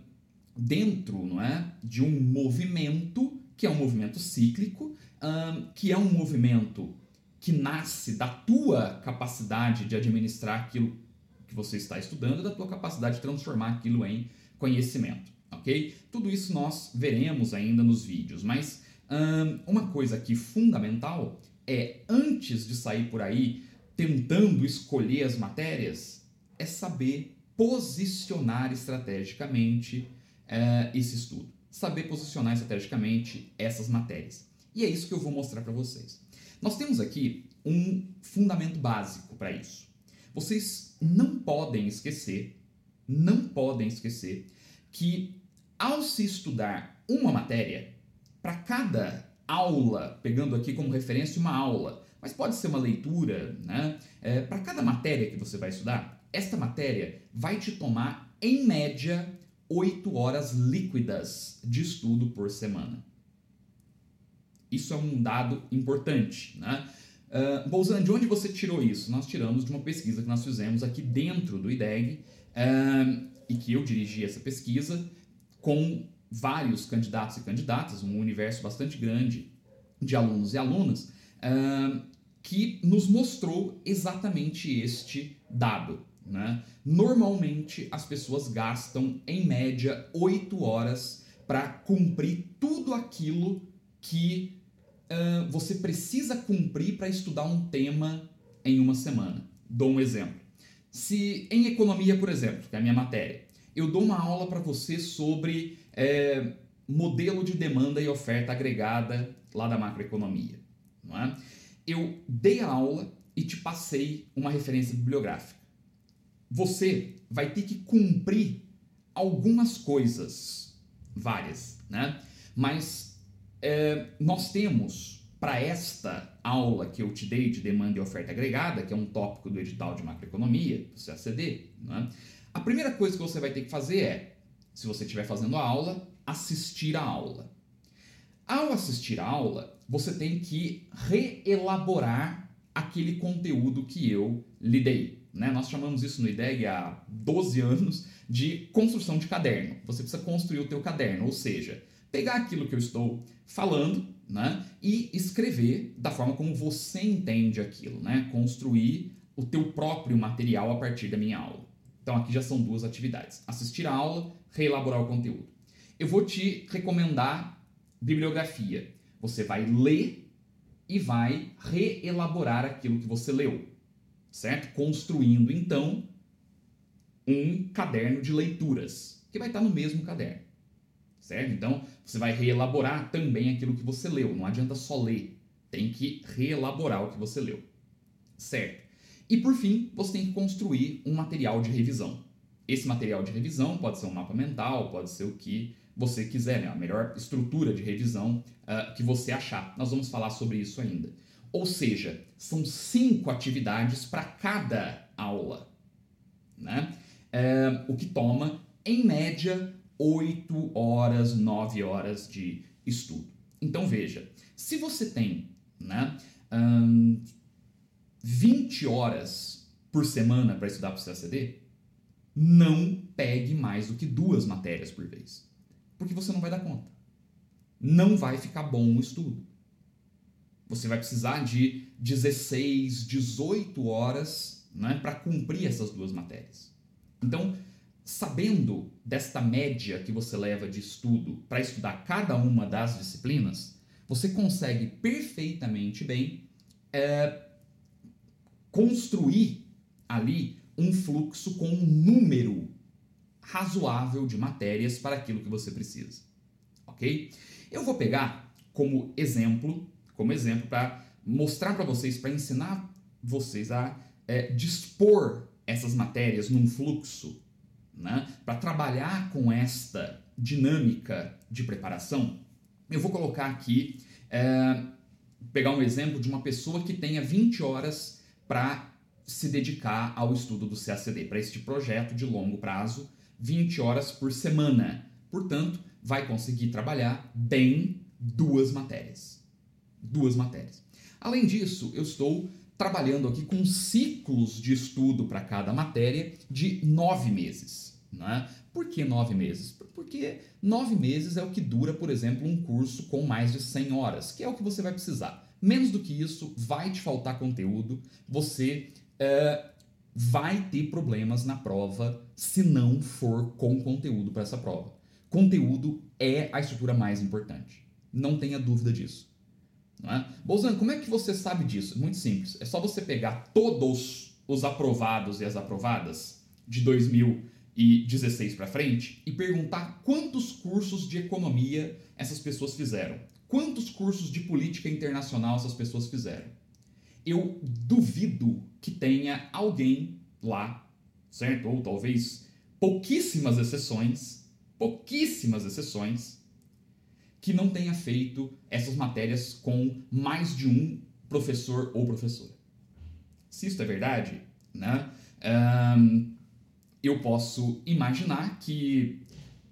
dentro 0.56 1.26
não 1.26 1.42
é, 1.42 1.72
de 1.84 2.04
um 2.04 2.20
movimento 2.20 3.40
que 3.58 3.66
é 3.66 3.70
um 3.70 3.76
movimento 3.76 4.20
cíclico, 4.20 4.96
hum, 5.24 5.68
que 5.74 5.92
é 5.92 5.98
um 5.98 6.12
movimento 6.12 6.94
que 7.40 7.52
nasce 7.52 8.18
da 8.18 8.28
tua 8.28 9.00
capacidade 9.04 9.86
de 9.86 9.96
administrar 9.96 10.62
aquilo 10.62 10.98
que 11.48 11.56
você 11.56 11.78
está 11.78 11.98
estudando, 11.98 12.44
da 12.44 12.52
tua 12.52 12.68
capacidade 12.68 13.18
de 13.18 13.22
transformar 13.22 13.74
aquilo 13.74 14.06
em 14.06 14.30
conhecimento, 14.58 15.32
ok? 15.52 15.96
Tudo 16.12 16.30
isso 16.30 16.54
nós 16.54 16.92
veremos 16.96 17.54
ainda 17.54 17.84
nos 17.84 18.04
vídeos, 18.06 18.44
mas 18.44 18.84
hum, 19.10 19.60
uma 19.68 19.88
coisa 19.88 20.16
aqui 20.16 20.36
fundamental 20.36 21.40
é, 21.68 22.02
antes 22.08 22.68
de 22.68 22.76
sair 22.76 23.10
por 23.10 23.22
aí 23.22 23.64
tentando 23.96 24.66
escolher 24.66 25.24
as 25.24 25.38
matérias, 25.38 26.22
é 26.60 26.66
saber 26.66 27.38
posicionar 27.56 28.74
estrategicamente 28.74 30.10
uh, 30.50 30.98
esse 30.98 31.16
estudo. 31.16 31.54
Saber 31.72 32.04
posicionar 32.04 32.54
estrategicamente 32.54 33.54
essas 33.58 33.88
matérias. 33.88 34.48
E 34.74 34.84
é 34.84 34.90
isso 34.90 35.08
que 35.08 35.14
eu 35.14 35.20
vou 35.20 35.32
mostrar 35.32 35.62
para 35.62 35.72
vocês. 35.72 36.22
Nós 36.62 36.78
temos 36.78 37.00
aqui 37.00 37.46
um 37.66 38.06
fundamento 38.22 38.80
básico 38.80 39.36
para 39.36 39.52
isso. 39.52 39.88
Vocês 40.36 40.98
não 41.02 41.40
podem 41.40 41.88
esquecer, 41.88 42.62
não 43.08 43.48
podem 43.48 43.88
esquecer 43.88 44.48
que 44.92 45.42
ao 45.80 46.02
se 46.02 46.26
estudar 46.26 47.02
uma 47.08 47.32
matéria, 47.32 47.94
para 48.42 48.58
cada 48.58 49.30
aula, 49.48 50.20
pegando 50.22 50.56
aqui 50.56 50.74
como 50.74 50.92
referência 50.92 51.40
uma 51.40 51.56
aula, 51.56 52.04
mas 52.22 52.34
pode 52.34 52.56
ser 52.56 52.68
uma 52.68 52.80
leitura, 52.80 53.58
né? 53.64 53.98
É, 54.22 54.42
para 54.42 54.60
cada 54.60 54.82
matéria 54.82 55.32
que 55.32 55.38
você 55.38 55.58
vai 55.58 55.70
estudar, 55.70 56.24
esta 56.34 56.58
matéria 56.58 57.22
vai 57.34 57.58
te 57.58 57.72
tomar, 57.74 58.36
em 58.42 58.66
média, 58.66 59.28
8 59.70 60.14
horas 60.16 60.52
líquidas 60.52 61.60
de 61.64 61.82
estudo 61.82 62.32
por 62.32 62.52
semana. 62.52 63.04
Isso 64.70 64.94
é 64.94 64.98
um 64.98 65.22
dado 65.22 65.64
importante, 65.72 66.60
né? 66.60 66.88
Uh, 67.36 68.02
de 68.02 68.12
onde 68.12 68.26
você 68.26 68.48
tirou 68.48 68.82
isso? 68.82 69.12
Nós 69.12 69.28
tiramos 69.28 69.66
de 69.66 69.72
uma 69.72 69.82
pesquisa 69.82 70.22
que 70.22 70.28
nós 70.28 70.46
fizemos 70.46 70.84
aqui 70.84 71.02
dentro 71.02 71.58
do 71.58 71.70
IDEG 71.70 72.22
uh, 72.56 73.28
e 73.50 73.56
que 73.56 73.74
eu 73.74 73.84
dirigi 73.84 74.24
essa 74.24 74.40
pesquisa 74.40 75.06
com 75.60 76.08
vários 76.32 76.86
candidatos 76.86 77.36
e 77.36 77.42
candidatas, 77.42 78.04
um 78.04 78.18
universo 78.18 78.64
bastante 78.64 78.98
grande 78.98 79.52
de 80.02 80.16
alunos 80.16 80.54
e 80.54 80.58
alunas, 80.58 81.12
uh, 81.44 82.02
que 82.42 82.80
nos 82.82 83.10
mostrou 83.10 83.82
exatamente 83.86 84.80
este 84.80 85.38
dado. 85.50 86.06
Né? 86.26 86.64
Normalmente 86.86 87.90
as 87.92 88.06
pessoas 88.06 88.48
gastam 88.48 89.22
em 89.28 89.46
média 89.46 90.08
8 90.14 90.64
horas 90.64 91.26
para 91.46 91.68
cumprir 91.68 92.56
tudo 92.62 92.94
aquilo 92.94 93.62
que 94.00 94.62
uh, 95.10 95.52
você 95.52 95.76
precisa 95.76 96.36
cumprir 96.38 96.98
para 96.98 97.10
estudar 97.10 97.44
um 97.44 97.68
tema 97.68 98.30
em 98.64 98.80
uma 98.80 98.96
semana. 98.96 99.48
Dou 99.70 99.92
um 99.92 100.00
exemplo. 100.00 100.40
Se 100.90 101.48
em 101.52 101.68
economia, 101.68 102.18
por 102.18 102.30
exemplo, 102.30 102.70
que 102.70 102.76
é 102.76 102.80
a 102.80 102.82
minha 102.82 102.94
matéria, 102.94 103.46
eu 103.76 103.92
dou 103.92 104.04
uma 104.04 104.18
aula 104.18 104.48
para 104.48 104.60
você 104.60 104.98
sobre 104.98 105.78
é, 105.92 106.54
modelo 106.88 107.44
de 107.44 107.54
demanda 107.54 108.02
e 108.02 108.08
oferta 108.08 108.54
agregada 108.54 109.36
lá 109.54 109.68
da 109.68 109.78
macroeconomia. 109.78 110.60
Não 111.04 111.18
é? 111.18 111.38
Eu 111.86 112.24
dei 112.28 112.62
a 112.62 112.68
aula 112.68 113.12
e 113.36 113.44
te 113.44 113.58
passei 113.58 114.30
uma 114.36 114.50
referência 114.50 114.96
bibliográfica. 114.96 115.60
Você 116.50 117.16
vai 117.30 117.54
ter 117.54 117.64
que 117.64 117.76
cumprir 117.80 118.64
algumas 119.14 119.78
coisas, 119.78 120.80
várias, 121.16 121.80
né? 121.90 122.22
Mas 122.56 123.15
é, 123.62 124.08
nós 124.20 124.52
temos 124.52 125.28
para 125.40 125.60
esta 125.60 126.38
aula 126.44 126.88
que 126.88 127.02
eu 127.02 127.14
te 127.14 127.26
dei 127.26 127.50
de 127.50 127.62
demanda 127.62 127.98
e 127.98 128.02
oferta 128.02 128.32
agregada, 128.32 128.84
que 128.84 128.94
é 128.94 128.96
um 128.96 129.06
tópico 129.06 129.50
do 129.50 129.60
edital 129.60 129.96
de 129.96 130.04
macroeconomia, 130.04 130.80
do 130.80 131.06
CACD, 131.06 131.72
né? 131.82 132.10
a 132.54 132.60
primeira 132.60 132.92
coisa 132.92 133.18
que 133.18 133.22
você 133.22 133.40
vai 133.40 133.52
ter 133.52 133.62
que 133.62 133.70
fazer 133.70 134.00
é, 134.00 134.36
se 134.74 134.88
você 134.88 135.04
estiver 135.04 135.26
fazendo 135.26 135.56
a 135.56 135.62
aula, 135.62 136.08
assistir 136.26 136.96
a 136.96 137.02
aula. 137.02 137.54
Ao 138.48 138.72
assistir 138.74 139.20
a 139.20 139.26
aula, 139.26 139.80
você 139.88 140.14
tem 140.14 140.40
que 140.40 140.88
reelaborar 140.94 142.52
aquele 142.74 143.16
conteúdo 143.18 143.86
que 143.86 144.10
eu 144.10 144.44
lhe 144.60 144.82
dei. 144.82 145.26
Né? 145.34 145.52
Nós 145.52 145.70
chamamos 145.70 146.04
isso 146.04 146.22
no 146.22 146.30
IDEG 146.30 146.66
há 146.66 147.04
12 147.08 147.60
anos 147.62 148.08
de 148.30 148.70
construção 148.72 149.18
de 149.18 149.28
caderno. 149.28 149.78
Você 149.86 150.04
precisa 150.04 150.24
construir 150.24 150.60
o 150.60 150.68
teu 150.68 150.82
caderno, 150.82 151.26
ou 151.26 151.32
seja, 151.32 151.84
pegar 152.16 152.36
aquilo 152.36 152.66
que 152.66 152.74
eu 152.74 152.80
estou 152.80 153.26
falando 153.46 154.08
né? 154.30 154.66
e 154.82 155.10
escrever 155.14 155.94
da 155.98 156.10
forma 156.10 156.34
como 156.34 156.56
você 156.56 157.02
entende 157.02 157.60
aquilo, 157.60 158.02
né? 158.02 158.30
construir 158.32 159.18
o 159.36 159.46
teu 159.46 159.74
próprio 159.74 160.18
material 160.18 160.72
a 160.72 160.80
partir 160.80 161.10
da 161.10 161.18
minha 161.18 161.38
aula. 161.38 161.68
Então 162.02 162.16
aqui 162.16 162.32
já 162.32 162.42
são 162.42 162.62
duas 162.62 162.86
atividades: 162.86 163.44
assistir 163.46 163.86
a 163.86 163.92
aula, 163.92 164.34
reelaborar 164.52 165.02
o 165.02 165.08
conteúdo. 165.08 165.50
Eu 166.00 166.08
vou 166.08 166.26
te 166.26 166.66
recomendar 166.70 167.62
bibliografia. 168.02 168.96
Você 169.20 169.44
vai 169.44 169.66
ler 169.66 170.32
e 170.88 171.00
vai 171.00 171.52
reelaborar 171.60 172.64
aquilo 172.64 173.00
que 173.00 173.08
você 173.08 173.32
leu, 173.32 173.68
certo? 174.32 174.74
Construindo 174.74 175.52
então 175.52 176.08
um 177.28 177.68
caderno 177.70 178.22
de 178.22 178.32
leituras, 178.32 179.28
que 179.32 179.40
vai 179.40 179.48
estar 179.50 179.62
no 179.62 179.70
mesmo 179.70 180.04
caderno, 180.04 180.45
certo? 181.26 181.52
Então 181.52 181.84
você 182.06 182.20
vai 182.20 182.32
reelaborar 182.32 183.10
também 183.10 183.56
aquilo 183.56 183.76
que 183.76 183.82
você 183.82 184.08
leu, 184.08 184.36
não 184.36 184.46
adianta 184.46 184.76
só 184.76 185.02
ler, 185.02 185.36
tem 185.72 185.92
que 185.92 186.22
reelaborar 186.36 187.04
o 187.04 187.12
que 187.12 187.18
você 187.18 187.42
leu, 187.42 187.64
certo? 188.38 188.86
E 189.28 189.38
por 189.38 189.56
fim, 189.56 189.92
você 189.96 190.14
tem 190.14 190.28
que 190.28 190.34
construir 190.34 191.02
um 191.04 191.16
material 191.16 191.64
de 191.64 191.72
revisão. 191.72 192.24
Esse 192.68 192.88
material 192.88 193.24
de 193.24 193.32
revisão 193.32 193.76
pode 193.78 193.98
ser 193.98 194.06
um 194.06 194.14
mapa 194.14 194.36
mental, 194.36 194.92
pode 194.92 195.10
ser 195.10 195.24
o 195.24 195.32
que 195.32 195.76
você 195.98 196.26
quiser, 196.26 196.62
né? 196.62 196.68
a 196.68 196.76
melhor 196.76 197.14
estrutura 197.18 197.74
de 197.74 197.82
revisão 197.82 198.44
uh, 198.64 198.94
que 198.96 199.02
você 199.02 199.32
achar. 199.32 199.74
Nós 199.80 199.90
vamos 199.90 200.10
falar 200.10 200.30
sobre 200.30 200.58
isso 200.58 200.80
ainda. 200.80 201.10
Ou 201.52 201.66
seja, 201.66 202.24
são 202.38 202.64
cinco 202.64 203.32
atividades 203.32 204.06
para 204.06 204.24
cada 204.24 205.10
aula, 205.18 205.68
né? 206.58 206.94
É, 207.32 207.84
o 207.88 207.96
que 207.96 208.06
toma, 208.06 208.62
em 208.86 209.04
média, 209.06 209.74
8 209.98 210.78
horas, 210.78 211.36
9 211.36 211.84
horas 211.84 212.28
de 212.28 212.66
estudo. 212.86 213.28
Então 213.62 213.88
veja, 213.88 214.30
se 214.56 214.78
você 214.78 215.08
tem 215.12 215.50
né, 215.80 216.18
hum, 216.52 217.24
20 218.24 218.88
horas 218.88 219.72
por 219.92 220.06
semana 220.06 220.56
para 220.56 220.68
estudar 220.68 220.92
para 220.92 221.02
o 221.02 221.06
CACD, 221.06 221.60
não 222.36 223.02
pegue 223.16 223.54
mais 223.54 223.88
do 223.88 223.96
que 223.96 224.06
duas 224.06 224.46
matérias 224.46 224.92
por 224.92 225.08
vez 225.08 225.46
porque 225.98 226.14
você 226.14 226.32
não 226.32 226.42
vai 226.42 226.50
dar 226.50 226.60
conta. 226.60 226.88
Não 227.80 228.18
vai 228.18 228.38
ficar 228.38 228.64
bom 228.64 228.96
o 228.96 229.00
estudo. 229.00 229.46
Você 230.68 230.88
vai 230.88 230.98
precisar 230.98 231.44
de 231.44 231.90
16, 232.00 233.08
18 233.08 233.86
horas 233.86 234.68
né, 234.74 235.00
para 235.00 235.16
cumprir 235.16 235.68
essas 235.68 235.92
duas 235.92 236.12
matérias. 236.12 236.74
Então, 237.24 237.56
sabendo 238.06 238.94
desta 239.04 239.42
média 239.42 239.98
que 239.98 240.12
você 240.12 240.38
leva 240.38 240.70
de 240.70 240.80
estudo 240.80 241.44
para 241.50 241.60
estudar 241.60 242.04
cada 242.06 242.36
uma 242.36 242.68
das 242.68 243.00
disciplinas, 243.00 243.80
você 244.08 244.30
consegue 244.30 244.86
perfeitamente 244.86 246.04
bem 246.04 246.48
é, 246.94 247.42
construir 248.70 249.66
ali 250.08 250.60
um 250.78 250.94
fluxo 250.94 251.56
com 251.56 251.68
um 251.68 251.86
número 251.86 252.70
razoável 253.42 254.28
de 254.28 254.38
matérias 254.38 255.00
para 255.00 255.16
aquilo 255.16 255.42
que 255.42 255.50
você 255.50 255.72
precisa. 255.72 256.22
Ok? 256.86 257.32
Eu 257.72 257.84
vou 257.84 257.96
pegar 257.96 258.56
como 258.72 259.14
exemplo, 259.18 259.90
como 260.14 260.32
exemplo 260.32 260.68
para 260.68 261.04
mostrar 261.26 261.74
para 261.74 261.86
vocês, 261.86 262.20
para 262.20 262.30
ensinar 262.30 262.88
vocês 263.24 263.72
a 263.72 264.00
é, 264.28 264.52
dispor 264.52 265.48
essas 265.66 265.96
matérias 265.96 266.50
num 266.52 266.68
fluxo 266.68 267.42
né, 267.98 268.28
para 268.46 268.56
trabalhar 268.56 269.30
com 269.32 269.52
esta 269.52 270.22
dinâmica 270.38 271.38
de 271.50 271.64
preparação, 271.64 272.40
eu 272.90 273.00
vou 273.00 273.12
colocar 273.12 273.48
aqui, 273.48 274.00
é, 274.30 274.84
pegar 275.52 275.72
um 275.72 275.82
exemplo 275.82 276.20
de 276.20 276.30
uma 276.30 276.42
pessoa 276.42 276.84
que 276.84 276.94
tenha 276.94 277.22
20 277.22 277.64
horas 277.64 278.22
para 278.48 278.94
se 279.26 279.50
dedicar 279.50 280.14
ao 280.16 280.34
estudo 280.34 280.68
do 280.68 280.80
CACD, 280.80 281.26
para 281.26 281.40
este 281.40 281.60
projeto 281.60 282.14
de 282.14 282.26
longo 282.26 282.58
prazo, 282.58 283.10
20 283.40 283.82
horas 283.82 284.12
por 284.12 284.32
semana. 284.32 285.10
Portanto, 285.32 285.80
vai 286.02 286.28
conseguir 286.28 286.68
trabalhar 286.68 287.32
bem 287.34 288.02
duas 288.20 288.72
matérias. 288.72 289.44
Duas 290.02 290.36
matérias. 290.36 290.84
Além 291.20 291.48
disso, 291.48 291.92
eu 291.96 292.04
estou 292.04 292.52
trabalhando 292.78 293.28
aqui 293.28 293.44
com 293.44 293.66
ciclos 293.66 294.62
de 294.62 294.74
estudo 294.74 295.26
para 295.26 295.42
cada 295.42 295.72
matéria 295.72 296.34
de 296.50 296.82
nove 296.86 297.32
meses. 297.32 298.00
Né? 298.12 298.50
Por 298.74 298.88
que 298.90 299.04
nove 299.04 299.34
meses? 299.34 299.72
Porque 299.94 300.42
nove 300.62 300.96
meses 300.96 301.38
é 301.38 301.44
o 301.44 301.52
que 301.52 301.62
dura, 301.62 301.94
por 301.94 302.10
exemplo, 302.10 302.48
um 302.48 302.62
curso 302.62 303.08
com 303.08 303.26
mais 303.26 303.54
de 303.54 303.62
100 303.62 303.94
horas, 303.94 304.32
que 304.32 304.44
é 304.44 304.48
o 304.48 304.54
que 304.54 304.64
você 304.64 304.82
vai 304.82 304.92
precisar. 304.92 305.46
Menos 305.62 305.92
do 305.92 306.00
que 306.00 306.14
isso, 306.14 306.54
vai 306.58 306.92
te 306.92 307.02
faltar 307.02 307.40
conteúdo, 307.40 308.02
você 308.28 308.92
é, 309.18 309.72
vai 310.14 310.70
ter 310.70 310.90
problemas 310.90 311.46
na 311.46 311.56
prova 311.56 312.22
se 312.36 312.64
não 312.64 313.02
for 313.02 313.54
com 313.56 313.82
conteúdo 313.82 314.32
para 314.32 314.44
essa 314.44 314.58
prova. 314.58 314.94
Conteúdo 315.30 316.02
é 316.20 316.50
a 316.54 316.60
estrutura 316.60 316.94
mais 316.94 317.22
importante. 317.22 317.86
Não 318.14 318.38
tenha 318.38 318.60
dúvida 318.60 318.94
disso. 318.94 319.30
É? 320.12 320.26
Bolzano, 320.44 320.78
como 320.78 320.92
é 320.92 321.00
que 321.00 321.10
você 321.10 321.34
sabe 321.34 321.64
disso? 321.64 322.00
Muito 322.00 322.18
simples. 322.18 322.58
É 322.60 322.66
só 322.66 322.80
você 322.80 323.02
pegar 323.02 323.52
todos 323.54 324.36
os 324.48 324.64
aprovados 324.64 325.42
e 325.42 325.46
as 325.46 325.56
aprovadas 325.56 326.42
de 326.68 326.82
2016 326.82 328.56
para 328.56 328.68
frente 328.68 329.22
e 329.26 329.32
perguntar 329.32 330.02
quantos 330.04 330.52
cursos 330.52 331.08
de 331.10 331.18
economia 331.18 332.00
essas 332.18 332.40
pessoas 332.40 332.76
fizeram. 332.76 333.20
Quantos 333.48 333.90
cursos 333.90 334.32
de 334.32 334.42
política 334.42 334.90
internacional 334.90 335.56
essas 335.56 335.74
pessoas 335.74 336.08
fizeram? 336.08 336.48
Eu 337.26 337.60
duvido 337.64 338.64
que 338.82 338.92
tenha 338.92 339.50
alguém 339.52 340.20
lá, 340.42 340.88
certo? 341.30 341.68
Ou 341.68 341.82
talvez 341.82 342.48
pouquíssimas 342.80 343.58
exceções, 343.58 344.46
pouquíssimas 344.78 345.66
exceções, 345.66 346.40
que 347.46 347.54
não 347.54 347.70
tenha 347.70 347.94
feito 347.94 348.52
essas 348.72 348.96
matérias 348.96 349.54
com 349.54 350.02
mais 350.12 350.58
de 350.58 350.68
um 350.68 351.00
professor 351.30 351.92
ou 351.94 352.04
professora. 352.04 352.50
Se 353.52 353.68
isso 353.68 353.80
é 353.80 353.86
verdade, 353.86 354.42
né, 354.74 355.12
um, 355.96 356.34
eu 357.04 357.20
posso 357.20 357.84
imaginar 357.86 358.58
que 358.58 359.22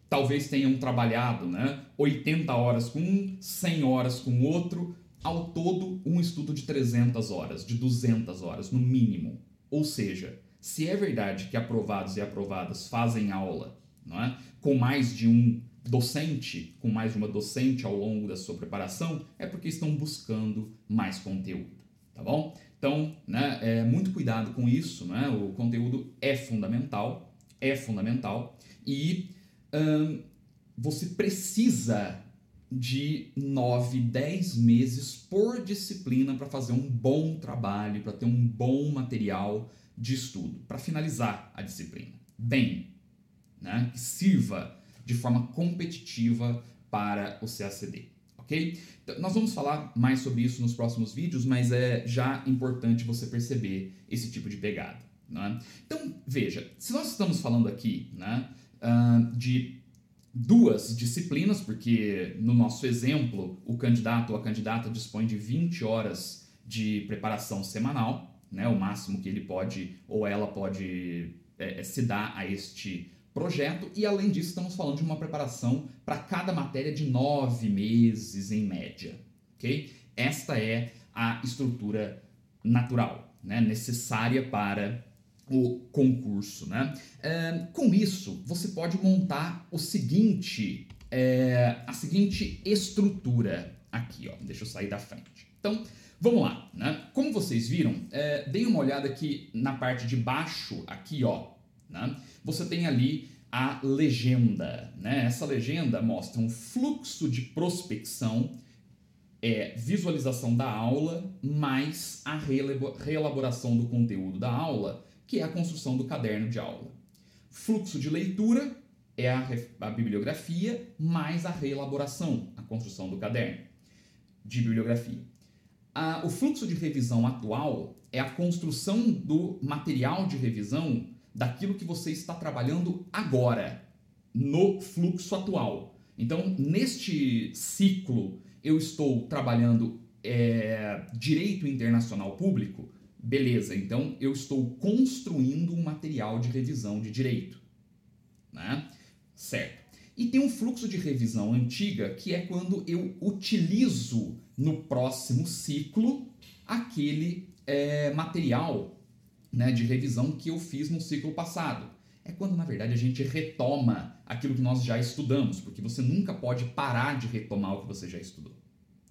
talvez 0.08 0.50
tenham 0.50 0.78
trabalhado 0.78 1.48
né, 1.48 1.84
80 1.98 2.54
horas 2.54 2.90
com 2.90 3.00
um, 3.00 3.38
100 3.42 3.84
horas 3.84 4.20
com 4.20 4.44
outro, 4.44 4.96
ao 5.24 5.46
todo 5.46 6.00
um 6.06 6.22
estudo 6.22 6.54
de 6.54 6.62
300 6.68 7.32
horas, 7.32 7.66
de 7.66 7.74
200 7.74 8.44
horas 8.44 8.70
no 8.70 8.78
mínimo. 8.78 9.42
Ou 9.72 9.84
seja, 9.84 10.40
se 10.62 10.88
é 10.88 10.96
verdade 10.96 11.48
que 11.48 11.58
aprovados 11.58 12.18
e 12.18 12.22
aprovadas 12.22 12.88
fazem 12.88 13.32
aula 13.32 13.82
não 14.06 14.22
é, 14.22 14.38
com 14.62 14.76
mais 14.76 15.16
de 15.16 15.28
um 15.28 15.62
docente, 15.86 16.76
com 16.80 16.90
mais 16.90 17.12
de 17.12 17.18
uma 17.18 17.28
docente 17.28 17.86
ao 17.86 17.96
longo 17.96 18.28
da 18.28 18.36
sua 18.36 18.56
preparação, 18.56 19.26
é 19.38 19.46
porque 19.46 19.68
estão 19.68 19.96
buscando 19.96 20.72
mais 20.88 21.20
conteúdo, 21.20 21.72
tá 22.14 22.24
bom? 22.24 22.58
Então, 22.78 23.16
né, 23.28 23.60
é, 23.62 23.84
muito 23.84 24.12
cuidado 24.12 24.54
com 24.54 24.68
isso, 24.68 25.06
né? 25.06 25.30
O 25.30 25.54
conteúdo 25.54 26.14
é 26.22 26.36
fundamental, 26.36 27.34
é 27.60 27.76
fundamental 27.76 28.58
e 28.86 29.30
hum, 29.74 30.22
você 30.78 31.08
precisa 31.08 32.22
de 32.72 33.32
9, 33.36 34.00
10 34.00 34.58
meses 34.58 35.16
por 35.16 35.64
disciplina 35.64 36.34
para 36.36 36.48
fazer 36.48 36.74
um 36.74 36.90
bom 36.90 37.38
trabalho, 37.38 38.02
para 38.02 38.14
ter 38.14 38.26
um 38.26 38.48
bom 38.48 38.92
material 38.92 39.72
de 39.98 40.16
estudo, 40.16 40.60
para 40.68 40.78
finalizar 40.78 41.52
a 41.54 41.62
disciplina. 41.62 42.14
Bem, 42.38 42.88
né? 43.62 43.90
que 43.94 44.00
sirva 44.00 44.83
de 45.06 45.14
forma 45.14 45.48
competitiva 45.48 46.64
para 46.90 47.40
o 47.42 47.46
CACD, 47.46 48.10
ok? 48.38 48.80
Então, 49.04 49.20
nós 49.20 49.34
vamos 49.34 49.54
falar 49.54 49.92
mais 49.96 50.20
sobre 50.20 50.44
isso 50.44 50.62
nos 50.62 50.74
próximos 50.74 51.14
vídeos, 51.14 51.46
mas 51.46 51.72
é 51.72 52.06
já 52.08 52.44
importante 52.46 53.04
você 53.04 53.28
perceber 53.28 53.96
esse 54.10 54.32
tipo 54.32 54.50
de 54.50 54.58
pegada. 54.58 55.00
Né? 55.30 55.60
Então, 55.86 56.16
veja, 56.28 56.72
se 56.78 56.94
nós 56.94 57.12
estamos 57.12 57.42
falando 57.42 57.68
aqui 57.68 58.12
né, 58.14 58.50
uh, 58.82 59.36
de 59.36 59.82
duas 60.34 60.96
disciplinas, 60.96 61.62
porque 61.62 62.38
no 62.40 62.54
nosso 62.54 62.86
exemplo 62.86 63.62
o 63.66 63.78
candidato 63.78 64.32
ou 64.34 64.40
a 64.40 64.42
candidata 64.42 64.90
dispõe 64.90 65.26
de 65.26 65.38
20 65.38 65.84
horas 65.84 66.52
de 66.66 67.02
preparação 67.08 67.64
semanal, 67.64 68.40
né, 68.52 68.68
o 68.68 68.80
máximo 68.80 69.22
que 69.22 69.30
ele 69.30 69.42
pode 69.42 69.98
ou 70.08 70.26
ela 70.26 70.48
pode 70.48 71.36
é, 71.58 71.84
se 71.84 72.04
dar 72.04 72.34
a 72.36 72.48
este 72.48 73.12
projeto, 73.34 73.90
e 73.96 74.06
além 74.06 74.30
disso, 74.30 74.50
estamos 74.50 74.76
falando 74.76 74.98
de 74.98 75.04
uma 75.04 75.16
preparação 75.16 75.90
para 76.06 76.18
cada 76.18 76.54
matéria 76.54 76.94
de 76.94 77.06
nove 77.06 77.68
meses 77.70 78.52
em 78.52 78.66
média. 78.66 79.20
ok? 79.56 79.92
Esta 80.16 80.60
é 80.60 80.94
a 81.14 81.42
estrutura 81.44 82.24
natural, 82.64 83.36
né, 83.44 83.60
necessária 83.60 84.48
para 84.48 85.04
o 85.48 85.80
concurso. 85.92 86.70
Né? 86.70 86.94
É, 87.22 87.68
com 87.74 87.94
isso, 87.94 88.44
você 88.46 88.70
pode 88.70 88.98
montar 88.98 89.68
o 89.72 89.78
seguinte, 89.78 90.88
é, 91.12 91.78
a 91.88 91.94
seguinte 91.94 92.62
estrutura 92.64 93.76
aqui. 93.92 94.30
Ó. 94.30 94.36
Deixa 94.42 94.64
eu 94.64 94.68
sair 94.68 94.88
da 94.88 94.98
frente. 94.98 95.48
Então, 95.60 95.84
vamos 96.20 96.42
lá. 96.42 96.70
Né? 96.74 97.08
Como 97.14 97.34
vocês 97.34 97.68
viram, 97.68 97.96
é, 98.12 98.50
uma 98.68 98.80
olhada 98.80 99.08
aqui 99.08 99.50
na 99.54 99.74
parte 99.74 100.08
de 100.08 100.16
baixo, 100.16 100.84
aqui, 100.88 101.24
ó, 101.24 101.54
né? 101.90 102.16
Você 102.44 102.66
tem 102.66 102.86
ali 102.86 103.30
a 103.52 103.80
legenda. 103.84 104.92
Né? 104.98 105.26
Essa 105.26 105.46
legenda 105.46 106.02
mostra 106.02 106.42
um 106.42 106.50
fluxo 106.50 107.30
de 107.30 107.42
prospecção, 107.42 108.58
é, 109.42 109.76
visualização 109.78 110.56
da 110.56 110.68
aula, 110.68 111.32
mais 111.44 112.22
a 112.26 112.36
reelaboração 112.36 113.78
do 113.78 113.88
conteúdo 113.88 114.40
da 114.40 114.52
aula, 114.52 115.06
que 115.28 115.40
é 115.40 115.44
a 115.44 115.48
construção 115.48 115.96
do 115.96 116.06
caderno 116.06 116.50
de 116.50 116.58
aula. 116.58 116.92
Fluxo 117.52 118.00
de 118.00 118.10
leitura 118.10 118.76
é 119.16 119.30
a, 119.30 119.48
a 119.82 119.92
bibliografia, 119.92 120.92
mais 120.98 121.46
a 121.46 121.52
reelaboração, 121.52 122.52
a 122.58 122.64
construção 122.64 123.08
do 123.08 123.18
caderno 123.18 123.62
de 124.44 124.62
bibliografia. 124.62 125.24
o 126.24 126.30
fluxo 126.30 126.66
de 126.66 126.74
revisão 126.74 127.26
atual 127.28 127.96
é 128.12 128.20
a 128.20 128.30
construção 128.32 129.12
do 129.12 129.60
material 129.62 130.28
de 130.28 130.38
revisão 130.38 131.13
daquilo 131.34 131.76
que 131.76 131.86
você 131.86 132.12
está 132.12 132.34
trabalhando 132.34 133.06
agora, 133.12 133.84
no 134.34 134.82
fluxo 134.82 135.36
atual. 135.36 136.00
Então, 136.18 136.56
neste 136.58 137.54
ciclo, 137.56 138.40
eu 138.64 138.78
estou 138.78 139.28
trabalhando 139.28 140.00
é, 140.24 141.06
direito 141.14 141.68
internacional 141.68 142.36
público, 142.38 142.90
beleza, 143.22 143.76
então 143.76 144.16
eu 144.20 144.32
estou 144.32 144.72
construindo 144.76 145.74
um 145.74 145.84
material 145.84 146.40
de 146.40 146.50
revisão 146.50 147.02
de 147.02 147.12
direito. 147.12 147.62
Né? 148.52 148.90
Certo. 149.36 149.84
E 150.16 150.28
tem 150.28 150.40
um 150.40 150.50
fluxo 150.50 150.88
de 150.88 150.98
revisão 150.98 151.54
antiga 151.54 152.14
que 152.14 152.34
é 152.34 152.46
quando 152.46 152.84
eu 152.88 153.16
utilizo 153.20 154.38
no 154.56 154.84
próximo 154.84 155.48
ciclo 155.48 156.28
aquele 156.66 157.50
é, 157.66 158.14
material 158.14 158.96
né, 159.54 159.72
de 159.72 159.84
revisão 159.84 160.32
que 160.32 160.50
eu 160.50 160.60
fiz 160.60 160.90
no 160.90 161.00
ciclo 161.00 161.32
passado. 161.32 161.92
É 162.26 162.32
quando, 162.32 162.58
na 162.58 162.66
verdade, 162.66 162.94
a 162.94 162.98
gente 162.98 163.22
retoma 163.22 164.18
aquilo 164.26 164.56
que 164.56 164.62
nós 164.62 164.84
já 164.84 164.98
estudamos, 164.98 165.60
porque 165.60 165.82
você 165.82 166.02
nunca 166.02 166.34
pode 166.34 166.66
parar 166.66 167.20
de 167.20 167.28
retomar 167.28 167.76
o 167.76 167.82
que 167.82 167.88
você 167.88 168.10
já 168.10 168.18
estudou, 168.18 168.56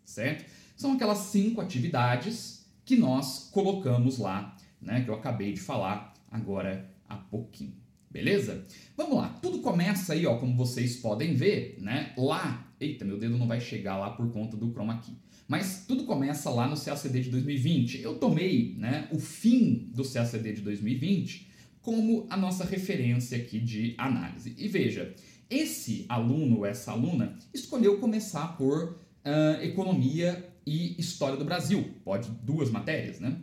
certo? 0.05 0.45
São 0.77 0.95
aquelas 0.95 1.19
cinco 1.19 1.61
atividades 1.61 2.67
que 2.85 2.97
nós 2.97 3.51
colocamos 3.53 4.19
lá, 4.19 4.57
né, 4.81 5.05
que 5.05 5.11
eu 5.11 5.15
acabei 5.15 5.53
de 5.53 5.61
falar 5.61 6.13
agora 6.31 6.91
há 7.09 7.17
pouquinho. 7.17 7.81
Beleza? 8.11 8.67
Vamos 8.95 9.17
lá. 9.17 9.29
Tudo 9.41 9.61
começa 9.61 10.13
aí, 10.13 10.27
ó, 10.27 10.37
como 10.37 10.55
vocês 10.55 10.97
podem 10.97 11.35
ver, 11.35 11.79
né? 11.81 12.13
Lá. 12.19 12.71
Eita, 12.79 13.07
meu 13.07 13.19
dedo 13.19 13.39
não 13.39 13.47
vai 13.47 13.59
chegar 13.59 13.97
lá 13.97 14.11
por 14.11 14.31
conta 14.31 14.55
do 14.55 14.71
chroma 14.71 14.99
key. 14.99 15.17
Mas 15.49 15.85
tudo 15.87 16.05
começa 16.05 16.49
lá 16.51 16.69
no 16.69 16.81
CACD 16.81 17.23
de 17.23 17.31
2020. 17.31 18.01
Eu 18.01 18.19
tomei 18.19 18.75
né, 18.79 19.09
o 19.13 19.19
fim 19.19 19.91
do 19.95 20.03
CACD 20.03 20.55
de 20.55 20.63
2020 20.63 21.53
como 21.83 22.27
a 22.31 22.37
nossa 22.37 22.65
referência 22.65 23.37
aqui 23.37 23.59
de 23.59 23.95
análise. 23.99 24.55
E 24.57 24.69
veja, 24.69 25.15
esse 25.51 26.07
aluno 26.09 26.59
ou 26.59 26.67
essa 26.67 26.93
aluna 26.93 27.37
escolheu 27.53 27.99
começar 27.99 28.57
por 28.57 28.93
uh, 28.93 29.63
economia 29.63 30.49
e 30.65 30.99
história 30.99 31.37
do 31.37 31.45
Brasil. 31.45 31.95
Pode 32.05 32.31
duas 32.43 32.71
matérias, 32.71 33.19
né? 33.19 33.37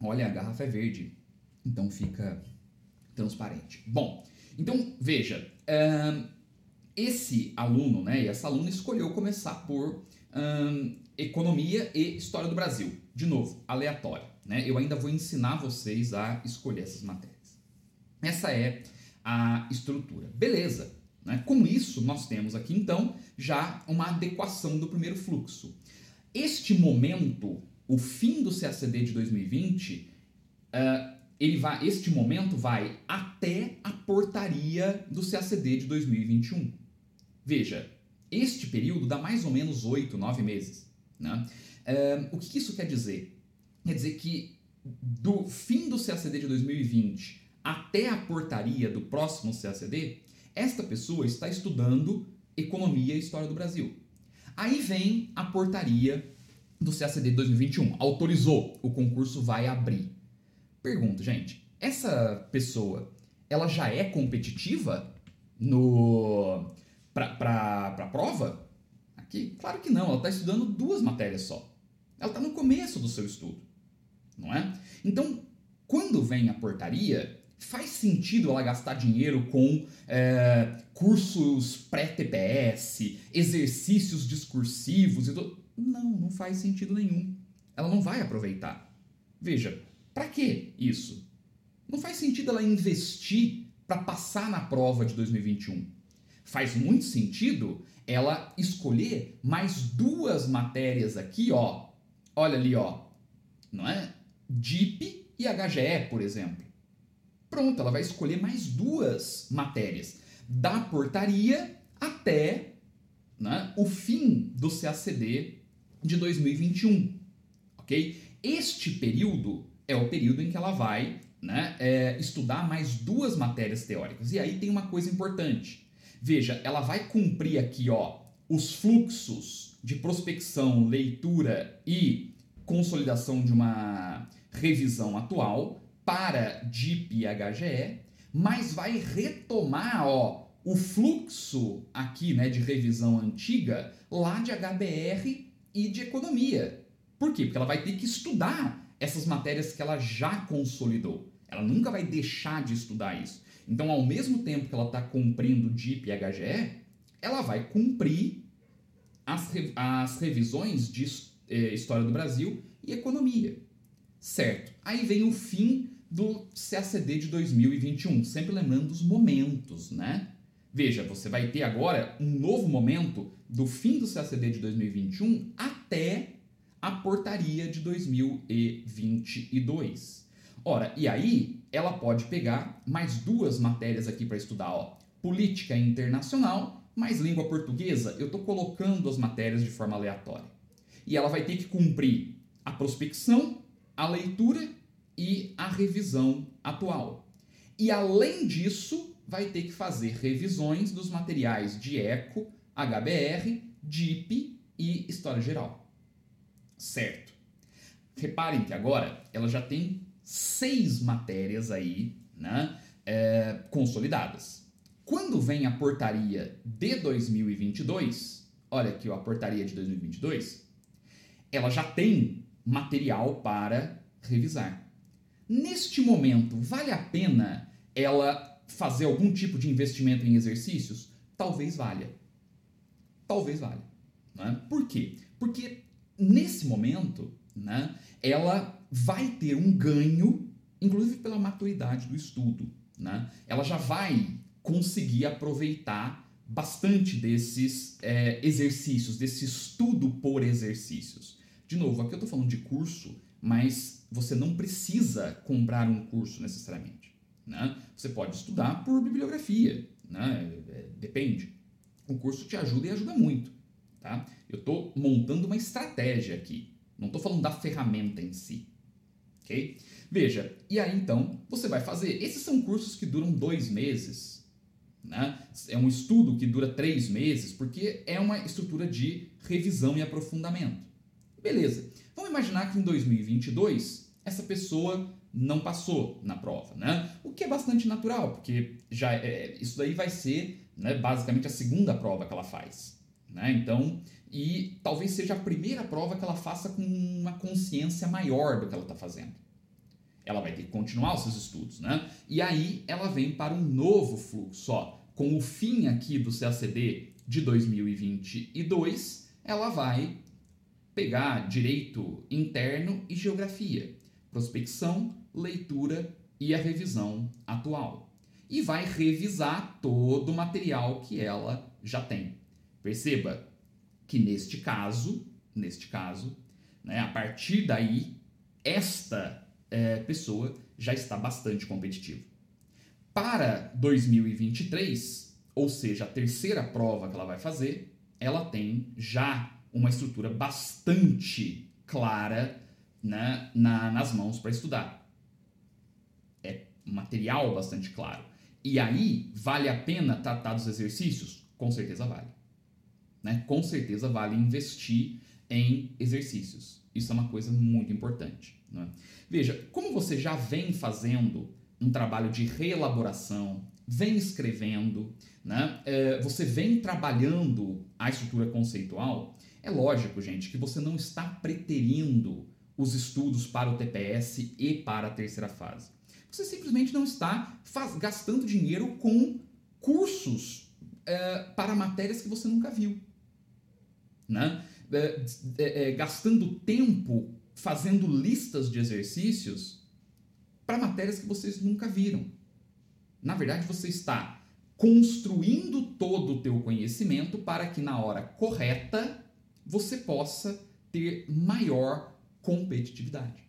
Olha, 0.00 0.26
a 0.26 0.30
garrafa 0.30 0.64
é 0.64 0.66
verde, 0.66 1.14
então 1.64 1.90
fica 1.90 2.42
transparente. 3.14 3.84
Bom, 3.86 4.26
então 4.58 4.94
veja, 4.98 5.46
uh, 5.68 6.26
esse 6.96 7.52
aluno, 7.56 8.02
né, 8.02 8.22
e 8.22 8.28
essa 8.28 8.46
aluna 8.46 8.68
escolheu 8.68 9.10
começar 9.10 9.54
por 9.66 10.04
um, 10.34 10.96
economia 11.16 11.90
e 11.94 12.16
história 12.16 12.48
do 12.48 12.54
Brasil. 12.54 12.92
De 13.14 13.26
novo, 13.26 13.62
aleatório. 13.66 14.26
Né? 14.44 14.68
Eu 14.68 14.78
ainda 14.78 14.96
vou 14.96 15.10
ensinar 15.10 15.56
vocês 15.56 16.14
a 16.14 16.40
escolher 16.44 16.82
essas 16.82 17.02
matérias. 17.02 17.58
Essa 18.22 18.50
é 18.50 18.82
a 19.24 19.68
estrutura. 19.70 20.28
Beleza. 20.34 20.94
Né? 21.24 21.42
Com 21.44 21.66
isso, 21.66 22.00
nós 22.02 22.26
temos 22.26 22.54
aqui 22.54 22.74
então 22.74 23.16
já 23.36 23.84
uma 23.86 24.08
adequação 24.08 24.78
do 24.78 24.88
primeiro 24.88 25.16
fluxo. 25.16 25.76
Este 26.32 26.74
momento, 26.74 27.62
o 27.86 27.98
fim 27.98 28.42
do 28.42 28.56
CACD 28.56 29.04
de 29.04 29.12
2020, 29.12 30.10
uh, 30.74 31.20
ele 31.38 31.56
vai, 31.56 31.86
este 31.86 32.10
momento 32.10 32.56
vai 32.56 33.00
até 33.08 33.78
a 33.82 33.90
portaria 33.90 35.04
do 35.10 35.28
CACD 35.28 35.78
de 35.78 35.86
2021. 35.86 36.79
Veja, 37.44 37.90
este 38.30 38.66
período 38.66 39.06
dá 39.06 39.18
mais 39.18 39.44
ou 39.44 39.50
menos 39.50 39.84
8, 39.84 40.16
9 40.16 40.42
meses. 40.42 40.86
Né? 41.18 41.46
Uh, 41.86 42.36
o 42.36 42.38
que 42.38 42.58
isso 42.58 42.76
quer 42.76 42.86
dizer? 42.86 43.36
Quer 43.84 43.94
dizer 43.94 44.14
que 44.14 44.58
do 44.84 45.46
fim 45.46 45.88
do 45.88 46.02
CACD 46.02 46.38
de 46.38 46.46
2020 46.46 47.40
até 47.62 48.08
a 48.08 48.16
portaria 48.16 48.90
do 48.90 49.02
próximo 49.02 49.52
CACD, 49.54 50.18
esta 50.54 50.82
pessoa 50.82 51.26
está 51.26 51.48
estudando 51.48 52.26
Economia 52.56 53.14
e 53.14 53.18
História 53.18 53.48
do 53.48 53.54
Brasil. 53.54 53.94
Aí 54.56 54.80
vem 54.80 55.30
a 55.36 55.44
portaria 55.44 56.34
do 56.80 56.96
CACD 56.96 57.30
de 57.30 57.36
2021, 57.36 57.96
autorizou, 57.98 58.78
o 58.82 58.90
concurso 58.90 59.42
vai 59.42 59.66
abrir. 59.66 60.10
Pergunto, 60.82 61.22
gente, 61.22 61.62
essa 61.78 62.48
pessoa, 62.50 63.12
ela 63.48 63.68
já 63.68 63.92
é 63.92 64.04
competitiva 64.04 65.14
no 65.58 66.70
para 67.12 67.94
a 67.98 68.06
prova? 68.06 68.68
Aqui? 69.16 69.56
Claro 69.60 69.80
que 69.80 69.90
não, 69.90 70.06
ela 70.06 70.16
está 70.16 70.28
estudando 70.28 70.64
duas 70.64 71.02
matérias 71.02 71.42
só. 71.42 71.74
Ela 72.18 72.30
está 72.30 72.40
no 72.40 72.50
começo 72.50 72.98
do 72.98 73.08
seu 73.08 73.24
estudo, 73.24 73.62
não 74.36 74.54
é? 74.54 74.72
Então, 75.04 75.42
quando 75.86 76.22
vem 76.22 76.48
a 76.48 76.54
portaria, 76.54 77.40
faz 77.58 77.90
sentido 77.90 78.50
ela 78.50 78.62
gastar 78.62 78.94
dinheiro 78.94 79.46
com 79.46 79.86
é, 80.06 80.76
cursos 80.94 81.76
pré-TPS, 81.76 83.16
exercícios 83.32 84.28
discursivos 84.28 85.28
e 85.28 85.34
tudo? 85.34 85.62
Não, 85.76 86.04
não 86.04 86.30
faz 86.30 86.58
sentido 86.58 86.94
nenhum. 86.94 87.34
Ela 87.76 87.88
não 87.88 88.02
vai 88.02 88.20
aproveitar. 88.20 88.92
Veja, 89.40 89.82
para 90.12 90.28
que 90.28 90.74
isso? 90.78 91.26
Não 91.88 91.98
faz 91.98 92.16
sentido 92.16 92.50
ela 92.50 92.62
investir 92.62 93.68
para 93.86 94.02
passar 94.02 94.50
na 94.50 94.60
prova 94.60 95.04
de 95.04 95.14
2021. 95.14 95.99
Faz 96.50 96.74
muito 96.74 97.04
sentido 97.04 97.80
ela 98.04 98.52
escolher 98.58 99.38
mais 99.40 99.82
duas 99.82 100.48
matérias 100.48 101.16
aqui, 101.16 101.52
ó. 101.52 101.90
Olha 102.34 102.58
ali, 102.58 102.74
ó. 102.74 103.02
Não 103.70 103.88
é? 103.88 104.12
DIP 104.48 105.28
e 105.38 105.44
HGE, 105.44 106.08
por 106.10 106.20
exemplo. 106.20 106.64
Pronto, 107.48 107.80
ela 107.80 107.92
vai 107.92 108.00
escolher 108.00 108.42
mais 108.42 108.66
duas 108.66 109.46
matérias, 109.48 110.22
da 110.48 110.80
portaria 110.80 111.76
até 112.00 112.72
né, 113.38 113.72
o 113.76 113.86
fim 113.86 114.52
do 114.56 114.68
CACD 114.68 115.60
de 116.02 116.16
2021, 116.16 117.16
ok? 117.78 118.20
Este 118.42 118.90
período 118.90 119.66
é 119.86 119.94
o 119.94 120.08
período 120.08 120.42
em 120.42 120.50
que 120.50 120.56
ela 120.56 120.72
vai 120.72 121.20
né, 121.40 121.76
é, 121.78 122.18
estudar 122.18 122.68
mais 122.68 122.96
duas 122.96 123.36
matérias 123.36 123.84
teóricas. 123.84 124.32
E 124.32 124.40
aí 124.40 124.58
tem 124.58 124.68
uma 124.68 124.88
coisa 124.88 125.08
importante. 125.08 125.88
Veja, 126.20 126.60
ela 126.64 126.80
vai 126.80 127.08
cumprir 127.08 127.58
aqui 127.58 127.88
ó, 127.90 128.20
os 128.48 128.74
fluxos 128.74 129.78
de 129.82 129.96
prospecção, 129.96 130.86
leitura 130.86 131.80
e 131.86 132.34
consolidação 132.66 133.42
de 133.42 133.52
uma 133.52 134.28
revisão 134.50 135.16
atual, 135.16 135.80
para 136.04 136.60
DIP 136.64 137.22
e 137.22 137.26
HGE, 137.26 138.00
mas 138.32 138.74
vai 138.74 138.98
retomar 138.98 140.06
ó, 140.06 140.48
o 140.64 140.76
fluxo 140.76 141.86
aqui 141.94 142.34
né, 142.34 142.48
de 142.48 142.60
revisão 142.60 143.18
antiga 143.18 143.92
lá 144.10 144.40
de 144.40 144.50
HBR 144.52 145.52
e 145.74 145.88
de 145.88 146.02
economia. 146.02 146.84
Por 147.18 147.32
quê? 147.32 147.44
Porque 147.44 147.56
ela 147.56 147.66
vai 147.66 147.82
ter 147.82 147.96
que 147.96 148.04
estudar 148.04 148.94
essas 148.98 149.24
matérias 149.24 149.72
que 149.72 149.80
ela 149.80 149.98
já 149.98 150.36
consolidou. 150.46 151.32
Ela 151.48 151.62
nunca 151.62 151.90
vai 151.90 152.04
deixar 152.04 152.62
de 152.62 152.74
estudar 152.74 153.20
isso. 153.20 153.42
Então, 153.70 153.88
ao 153.88 154.04
mesmo 154.04 154.42
tempo 154.42 154.68
que 154.68 154.74
ela 154.74 154.86
está 154.86 155.00
cumprindo 155.00 155.70
DIP 155.70 156.08
e 156.08 156.12
HGE, 156.12 156.80
ela 157.22 157.40
vai 157.40 157.68
cumprir 157.68 158.42
as, 159.24 159.52
as 159.76 160.20
revisões 160.20 160.90
de 160.90 161.04
eh, 161.48 161.72
História 161.72 162.04
do 162.04 162.10
Brasil 162.10 162.64
e 162.84 162.92
Economia. 162.92 163.56
Certo. 164.18 164.72
Aí 164.84 165.06
vem 165.06 165.22
o 165.22 165.30
fim 165.30 165.90
do 166.10 166.48
CACD 166.70 167.20
de 167.20 167.28
2021, 167.28 168.24
sempre 168.24 168.52
lembrando 168.52 168.90
os 168.90 169.02
momentos, 169.02 169.92
né? 169.92 170.32
Veja, 170.74 171.04
você 171.04 171.28
vai 171.28 171.52
ter 171.52 171.62
agora 171.62 172.16
um 172.18 172.40
novo 172.40 172.68
momento 172.68 173.30
do 173.48 173.68
fim 173.68 174.00
do 174.00 174.12
CACD 174.12 174.50
de 174.50 174.58
2021 174.58 175.52
até 175.56 176.30
a 176.82 176.90
portaria 176.90 177.68
de 177.68 177.78
2022. 177.80 180.28
Ora, 180.64 180.92
e 180.96 181.08
aí 181.08 181.64
ela 181.72 181.92
pode 181.94 182.24
pegar 182.24 182.82
mais 182.86 183.18
duas 183.18 183.58
matérias 183.58 184.06
aqui 184.08 184.26
para 184.26 184.36
estudar, 184.36 184.70
ó. 184.70 184.98
Política 185.22 185.76
internacional 185.76 186.80
mais 186.94 187.20
língua 187.20 187.48
portuguesa. 187.48 188.16
Eu 188.18 188.26
estou 188.26 188.42
colocando 188.42 189.08
as 189.08 189.16
matérias 189.16 189.62
de 189.62 189.70
forma 189.70 189.96
aleatória. 189.96 190.44
E 191.06 191.16
ela 191.16 191.28
vai 191.28 191.44
ter 191.44 191.56
que 191.56 191.64
cumprir 191.64 192.36
a 192.64 192.72
prospecção, 192.72 193.62
a 193.96 194.08
leitura 194.08 194.68
e 195.16 195.54
a 195.56 195.68
revisão 195.68 196.46
atual. 196.62 197.28
E 197.78 197.90
além 197.90 198.46
disso, 198.46 199.16
vai 199.26 199.46
ter 199.46 199.62
que 199.62 199.72
fazer 199.72 200.16
revisões 200.16 200.92
dos 200.92 201.08
materiais 201.08 201.80
de 201.80 201.98
ECO, 201.98 202.46
HBR, 202.76 203.62
DIP 203.82 204.60
e 204.78 205.06
História 205.08 205.40
Geral. 205.40 205.90
Certo. 206.76 207.32
Reparem 208.16 208.64
que 208.64 208.74
agora 208.74 209.22
ela 209.32 209.48
já 209.48 209.62
tem 209.62 210.06
seis 210.30 211.02
matérias 211.02 211.72
aí 211.72 212.16
né, 212.36 212.78
é, 213.04 213.64
consolidadas. 213.68 214.64
Quando 215.04 215.40
vem 215.40 215.66
a 215.66 215.72
portaria 215.72 216.56
de 216.64 217.00
2022, 217.00 218.48
olha 218.70 218.90
aqui 218.90 219.08
ó, 219.08 219.16
a 219.16 219.18
portaria 219.18 219.64
de 219.64 219.74
2022, 219.74 220.70
ela 221.50 221.68
já 221.68 221.82
tem 221.82 222.46
material 222.64 223.40
para 223.42 224.00
revisar. 224.22 224.88
Neste 225.48 226.00
momento, 226.00 226.60
vale 226.60 226.92
a 226.92 226.98
pena 226.98 227.68
ela 227.92 228.62
fazer 228.68 229.06
algum 229.06 229.32
tipo 229.32 229.58
de 229.58 229.68
investimento 229.68 230.24
em 230.24 230.36
exercícios? 230.36 231.12
Talvez 231.36 231.74
valha. 231.74 232.08
Talvez 233.26 233.58
valha. 233.58 233.82
Né? 234.32 234.62
Por 234.68 234.86
quê? 234.86 235.16
Porque 235.40 235.82
nesse 236.16 236.68
momento, 236.68 237.36
né, 237.56 237.96
ela 238.22 238.79
vai 238.90 239.30
ter 239.32 239.54
um 239.54 239.72
ganho, 239.72 240.50
inclusive 240.80 241.16
pela 241.18 241.38
maturidade 241.38 242.06
do 242.06 242.16
estudo. 242.16 242.70
Né? 242.98 243.30
Ela 243.46 243.62
já 243.62 243.76
vai 243.76 244.38
conseguir 244.62 245.26
aproveitar 245.26 246.28
bastante 246.46 247.16
desses 247.16 247.96
é, 248.02 248.44
exercícios, 248.46 249.16
desse 249.16 249.44
estudo 249.44 250.10
por 250.10 250.42
exercícios. 250.42 251.38
De 251.68 251.76
novo, 251.76 252.02
aqui 252.02 252.12
eu 252.12 252.16
estou 252.16 252.28
falando 252.28 252.48
de 252.48 252.58
curso 252.58 253.20
mas 253.40 254.06
você 254.10 254.34
não 254.34 254.54
precisa 254.54 255.32
comprar 255.44 255.88
um 255.88 256.06
curso 256.06 256.42
necessariamente. 256.42 257.14
Né? 257.46 257.76
Você 257.96 258.10
pode 258.10 258.36
estudar 258.36 258.84
por 258.84 259.02
bibliografia, 259.02 259.88
né? 260.08 260.52
É, 260.68 260.88
depende. 260.98 261.54
O 262.06 262.18
curso 262.18 262.46
te 262.46 262.56
ajuda 262.56 262.88
e 262.88 262.90
ajuda 262.90 263.14
muito. 263.14 263.50
Tá? 264.00 264.26
Eu 264.48 264.58
estou 264.58 264.92
montando 264.96 265.46
uma 265.46 265.56
estratégia 265.56 266.34
aqui, 266.34 266.74
não 266.98 267.06
estou 267.06 267.20
falando 267.20 267.42
da 267.42 267.50
ferramenta 267.50 268.20
em 268.20 268.32
si. 268.32 268.68
Veja, 270.10 270.56
e 270.68 270.80
aí 270.80 270.96
então 270.96 271.40
você 271.48 271.68
vai 271.68 271.80
fazer. 271.80 272.22
Esses 272.22 272.42
são 272.42 272.62
cursos 272.62 272.96
que 272.96 273.06
duram 273.06 273.30
dois 273.30 273.70
meses. 273.70 274.44
Né? 275.02 275.38
É 275.68 275.78
um 275.78 275.88
estudo 275.88 276.36
que 276.36 276.46
dura 276.46 276.72
três 276.74 277.08
meses, 277.08 277.52
porque 277.52 278.02
é 278.06 278.20
uma 278.20 278.38
estrutura 278.44 278.86
de 278.86 279.30
revisão 279.48 279.96
e 279.96 280.02
aprofundamento. 280.02 280.80
Beleza. 281.42 281.90
Vamos 282.14 282.30
imaginar 282.30 282.70
que 282.70 282.78
em 282.78 282.82
2022 282.82 284.12
essa 284.24 284.42
pessoa 284.42 285.10
não 285.32 285.60
passou 285.60 286.20
na 286.22 286.36
prova, 286.36 286.74
né? 286.74 287.10
O 287.22 287.32
que 287.32 287.44
é 287.44 287.48
bastante 287.48 287.86
natural, 287.86 288.34
porque 288.34 288.78
já 288.90 289.12
é, 289.12 289.56
isso 289.60 289.78
daí 289.78 289.94
vai 289.94 290.10
ser 290.10 290.68
né, 290.76 290.94
basicamente 290.94 291.46
a 291.46 291.50
segunda 291.50 291.94
prova 291.94 292.26
que 292.26 292.32
ela 292.32 292.42
faz, 292.42 292.98
né? 293.28 293.52
Então, 293.52 294.02
e 294.32 294.78
talvez 294.82 295.10
seja 295.12 295.34
a 295.34 295.38
primeira 295.38 295.82
prova 295.82 296.16
que 296.16 296.24
ela 296.24 296.36
faça 296.36 296.70
com 296.70 296.82
uma 296.82 297.32
consciência 297.32 298.06
maior 298.06 298.60
do 298.60 298.68
que 298.68 298.74
ela 298.74 298.84
está 298.84 298.94
fazendo. 298.94 299.32
ela 300.24 300.40
vai 300.40 300.54
ter 300.54 300.62
que 300.64 300.70
continuar 300.70 301.14
os 301.14 301.22
seus 301.22 301.36
estudos, 301.36 301.80
né? 301.80 302.08
E 302.28 302.40
aí 302.40 302.84
ela 302.86 303.08
vem 303.08 303.32
para 303.32 303.52
um 303.52 303.60
novo 303.60 304.16
fluxo, 304.16 304.70
ó, 304.70 305.00
com 305.14 305.36
o 305.36 305.40
fim 305.40 305.88
aqui 305.88 306.18
do 306.18 306.30
CACD 306.30 307.14
de 307.26 307.40
2022, 307.40 309.28
ela 309.44 309.70
vai 309.70 310.18
pegar 310.94 311.48
direito 311.48 312.24
interno 312.30 313.04
e 313.08 313.16
geografia, 313.16 313.96
prospecção, 314.30 315.14
leitura 315.34 316.16
e 316.38 316.54
a 316.54 316.58
revisão 316.58 317.30
atual. 317.46 318.14
E 318.48 318.62
vai 318.62 318.84
revisar 318.84 319.78
todo 319.80 320.30
o 320.30 320.34
material 320.34 321.00
que 321.00 321.20
ela 321.20 321.72
já 321.82 322.00
tem. 322.00 322.34
Perceba 322.82 323.49
que 324.10 324.18
neste 324.18 324.56
caso, 324.56 325.24
neste 325.54 325.86
caso, 325.86 326.36
né, 326.82 326.98
a 326.98 327.06
partir 327.06 327.64
daí, 327.64 328.16
esta 328.64 329.46
é, 329.70 329.98
pessoa 329.98 330.58
já 330.76 330.92
está 330.92 331.16
bastante 331.16 331.64
competitiva. 331.64 332.20
Para 333.14 333.70
2023, 333.76 335.38
ou 335.54 335.68
seja, 335.68 336.02
a 336.02 336.08
terceira 336.08 336.64
prova 336.64 337.08
que 337.08 337.14
ela 337.14 337.24
vai 337.24 337.38
fazer, 337.38 337.96
ela 338.18 338.46
tem 338.46 338.92
já 338.96 339.56
uma 339.72 339.88
estrutura 339.88 340.28
bastante 340.28 341.70
clara 341.86 342.60
né, 343.00 343.48
na, 343.54 343.92
nas 343.92 344.12
mãos 344.12 344.40
para 344.40 344.50
estudar. 344.50 345.08
É 346.42 346.64
material 346.84 347.54
bastante 347.54 347.90
claro. 347.90 348.24
E 348.64 348.80
aí, 348.80 349.30
vale 349.36 349.68
a 349.68 349.80
pena 349.80 350.16
tratar 350.16 350.54
dos 350.54 350.66
exercícios? 350.66 351.48
Com 351.56 351.70
certeza 351.70 352.06
vale. 352.06 352.39
Né? 353.22 353.44
Com 353.46 353.62
certeza 353.62 354.08
vale 354.08 354.36
investir 354.36 355.20
em 355.48 355.94
exercícios. 355.98 356.82
Isso 356.94 357.12
é 357.12 357.14
uma 357.14 357.28
coisa 357.28 357.50
muito 357.52 357.92
importante. 357.92 358.60
Né? 358.70 358.88
Veja, 359.28 359.68
como 359.72 359.92
você 359.92 360.18
já 360.18 360.34
vem 360.34 360.72
fazendo 360.72 361.54
um 361.80 361.90
trabalho 361.90 362.30
de 362.30 362.44
reelaboração, 362.44 363.64
vem 363.86 364.16
escrevendo, 364.16 365.14
né? 365.44 365.80
É, 365.84 366.20
você 366.20 366.44
vem 366.44 366.80
trabalhando 366.80 367.84
a 367.98 368.08
estrutura 368.08 368.46
conceitual, 368.46 369.36
é 369.62 369.70
lógico, 369.70 370.20
gente, 370.20 370.50
que 370.50 370.58
você 370.58 370.78
não 370.78 370.94
está 370.94 371.24
preterindo 371.24 372.46
os 372.76 372.94
estudos 372.94 373.46
para 373.46 373.70
o 373.70 373.76
TPS 373.76 374.54
e 374.58 374.74
para 374.84 375.08
a 375.08 375.10
terceira 375.10 375.48
fase. 375.48 375.90
Você 376.30 376.44
simplesmente 376.44 376.94
não 376.94 377.04
está 377.04 377.58
faz, 377.64 377.96
gastando 377.96 378.46
dinheiro 378.46 378.96
com 378.98 379.40
cursos 379.80 380.72
é, 381.04 381.42
para 381.56 381.74
matérias 381.74 382.22
que 382.22 382.28
você 382.28 382.46
nunca 382.46 382.70
viu. 382.70 383.00
Né? 384.30 384.64
É, 384.92 385.24
é, 385.58 385.90
é 385.90 385.92
gastando 385.92 386.54
tempo 386.60 387.34
fazendo 387.54 388.06
listas 388.06 388.70
de 388.70 388.78
exercícios 388.78 389.86
para 390.66 390.78
matérias 390.78 391.18
que 391.18 391.26
vocês 391.26 391.60
nunca 391.60 391.88
viram. 391.88 392.24
Na 393.22 393.34
verdade, 393.34 393.66
você 393.66 393.88
está 393.88 394.42
construindo 394.76 395.82
todo 395.98 396.34
o 396.34 396.40
teu 396.40 396.60
conhecimento 396.60 397.38
para 397.38 397.66
que 397.66 397.82
na 397.82 398.02
hora 398.02 398.22
correta 398.22 399.22
você 399.66 399.98
possa 399.98 400.58
ter 400.90 401.26
maior 401.28 402.16
competitividade. 402.40 403.42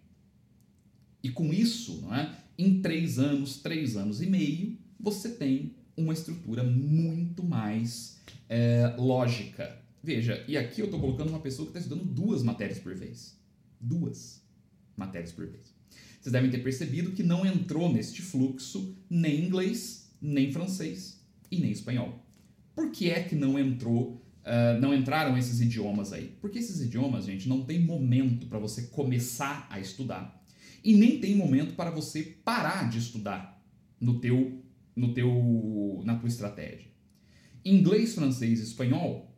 E 1.23 1.29
com 1.29 1.53
isso, 1.53 2.01
não 2.01 2.13
é? 2.13 2.35
em 2.57 2.81
três 2.81 3.17
anos, 3.17 3.57
três 3.57 3.97
anos 3.97 4.21
e 4.21 4.27
meio, 4.27 4.77
você 4.99 5.29
tem 5.29 5.73
uma 5.97 6.13
estrutura 6.13 6.63
muito 6.63 7.43
mais 7.43 8.21
é, 8.47 8.95
lógica. 8.97 9.80
Veja, 10.03 10.43
e 10.47 10.57
aqui 10.57 10.81
eu 10.81 10.85
estou 10.85 10.99
colocando 10.99 11.29
uma 11.29 11.39
pessoa 11.39 11.65
que 11.65 11.77
está 11.77 11.79
estudando 11.79 12.05
duas 12.05 12.41
matérias 12.43 12.79
por 12.79 12.95
vez 12.95 13.39
duas 13.81 14.45
matérias 14.95 15.31
por 15.31 15.47
vez. 15.47 15.73
Vocês 16.19 16.31
devem 16.31 16.51
ter 16.51 16.59
percebido 16.59 17.11
que 17.11 17.23
não 17.23 17.45
entrou 17.45 17.91
neste 17.91 18.21
fluxo 18.21 18.95
nem 19.09 19.43
inglês, 19.45 20.13
nem 20.21 20.51
francês 20.51 21.19
e 21.49 21.59
nem 21.59 21.71
espanhol. 21.71 22.23
Por 22.75 22.91
que 22.91 23.09
é 23.09 23.23
que 23.23 23.35
não 23.35 23.57
entrou, 23.57 24.23
uh, 24.45 24.79
não 24.79 24.93
entraram 24.93 25.35
esses 25.37 25.59
idiomas 25.59 26.13
aí? 26.13 26.37
Porque 26.39 26.59
esses 26.59 26.79
idiomas, 26.79 27.25
gente, 27.25 27.49
não 27.49 27.65
tem 27.65 27.79
momento 27.79 28.45
para 28.47 28.59
você 28.59 28.83
começar 28.83 29.67
a 29.69 29.79
estudar 29.79 30.39
e 30.83 30.93
nem 30.93 31.19
tem 31.19 31.35
momento 31.35 31.73
para 31.73 31.89
você 31.89 32.21
parar 32.21 32.89
de 32.89 32.99
estudar 32.99 33.59
no 33.99 34.19
teu, 34.19 34.63
no 34.95 35.13
teu, 35.13 36.01
na 36.05 36.15
tua 36.15 36.29
estratégia. 36.29 36.89
Inglês, 37.65 38.15
francês 38.15 38.59
e 38.59 38.63
espanhol, 38.63 39.30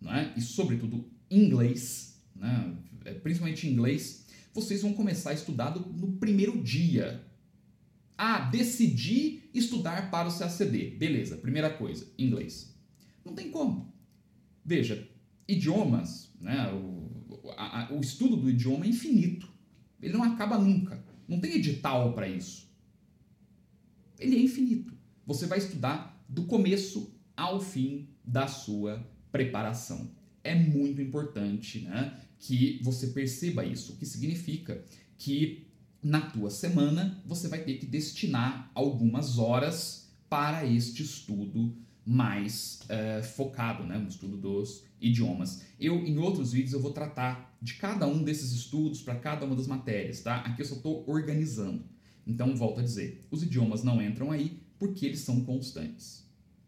né? 0.00 0.32
e 0.36 0.40
sobretudo 0.40 1.10
inglês, 1.30 2.22
né? 2.34 2.76
É, 3.04 3.14
principalmente 3.14 3.68
inglês, 3.68 4.26
vocês 4.52 4.82
vão 4.82 4.92
começar 4.92 5.30
a 5.30 5.34
estudar 5.34 5.74
no 5.76 6.12
primeiro 6.12 6.60
dia. 6.62 7.24
Ah, 8.18 8.40
decidi 8.40 9.42
estudar 9.54 10.10
para 10.10 10.28
o 10.28 10.36
CACD. 10.36 10.96
Beleza, 10.96 11.36
primeira 11.36 11.70
coisa, 11.70 12.10
inglês. 12.18 12.74
Não 13.24 13.34
tem 13.34 13.50
como. 13.50 13.94
Veja, 14.64 15.08
idiomas, 15.46 16.32
né, 16.40 16.72
o, 16.72 17.50
a, 17.56 17.92
o 17.92 18.00
estudo 18.00 18.36
do 18.36 18.50
idioma 18.50 18.86
é 18.86 18.88
infinito. 18.88 19.48
Ele 20.02 20.12
não 20.12 20.24
acaba 20.24 20.58
nunca. 20.58 21.04
Não 21.28 21.38
tem 21.38 21.54
edital 21.54 22.12
para 22.12 22.28
isso. 22.28 22.68
Ele 24.18 24.36
é 24.36 24.40
infinito. 24.40 24.94
Você 25.26 25.46
vai 25.46 25.58
estudar 25.58 26.24
do 26.28 26.44
começo 26.44 27.14
ao 27.36 27.60
fim 27.60 28.08
da 28.24 28.48
sua 28.48 29.06
preparação. 29.36 30.10
É 30.42 30.54
muito 30.54 31.02
importante, 31.02 31.80
né? 31.80 32.16
que 32.38 32.80
você 32.82 33.08
perceba 33.08 33.64
isso, 33.64 33.92
o 33.92 33.96
que 33.96 34.06
significa 34.06 34.82
que 35.18 35.66
na 36.02 36.20
tua 36.20 36.50
semana 36.50 37.22
você 37.26 37.48
vai 37.48 37.60
ter 37.60 37.74
que 37.74 37.86
destinar 37.86 38.70
algumas 38.74 39.38
horas 39.38 40.10
para 40.28 40.66
este 40.66 41.02
estudo 41.02 41.74
mais 42.04 42.80
uh, 42.84 43.24
focado, 43.24 43.82
né, 43.84 43.98
no 43.98 44.08
estudo 44.08 44.36
dos 44.36 44.84
idiomas. 45.00 45.64
Eu, 45.80 46.06
em 46.06 46.18
outros 46.18 46.52
vídeos, 46.52 46.72
eu 46.72 46.80
vou 46.80 46.92
tratar 46.92 47.56
de 47.60 47.74
cada 47.74 48.06
um 48.06 48.22
desses 48.22 48.52
estudos 48.52 49.02
para 49.02 49.16
cada 49.16 49.44
uma 49.44 49.56
das 49.56 49.66
matérias, 49.66 50.20
tá? 50.20 50.36
Aqui 50.36 50.62
eu 50.62 50.66
só 50.66 50.76
estou 50.76 51.04
organizando. 51.08 51.84
Então, 52.24 52.54
volto 52.54 52.80
a 52.80 52.82
dizer, 52.82 53.26
os 53.30 53.42
idiomas 53.42 53.82
não 53.82 54.00
entram 54.00 54.30
aí 54.30 54.62
porque 54.78 55.06
eles 55.06 55.20
são 55.20 55.40
constantes, 55.40 56.24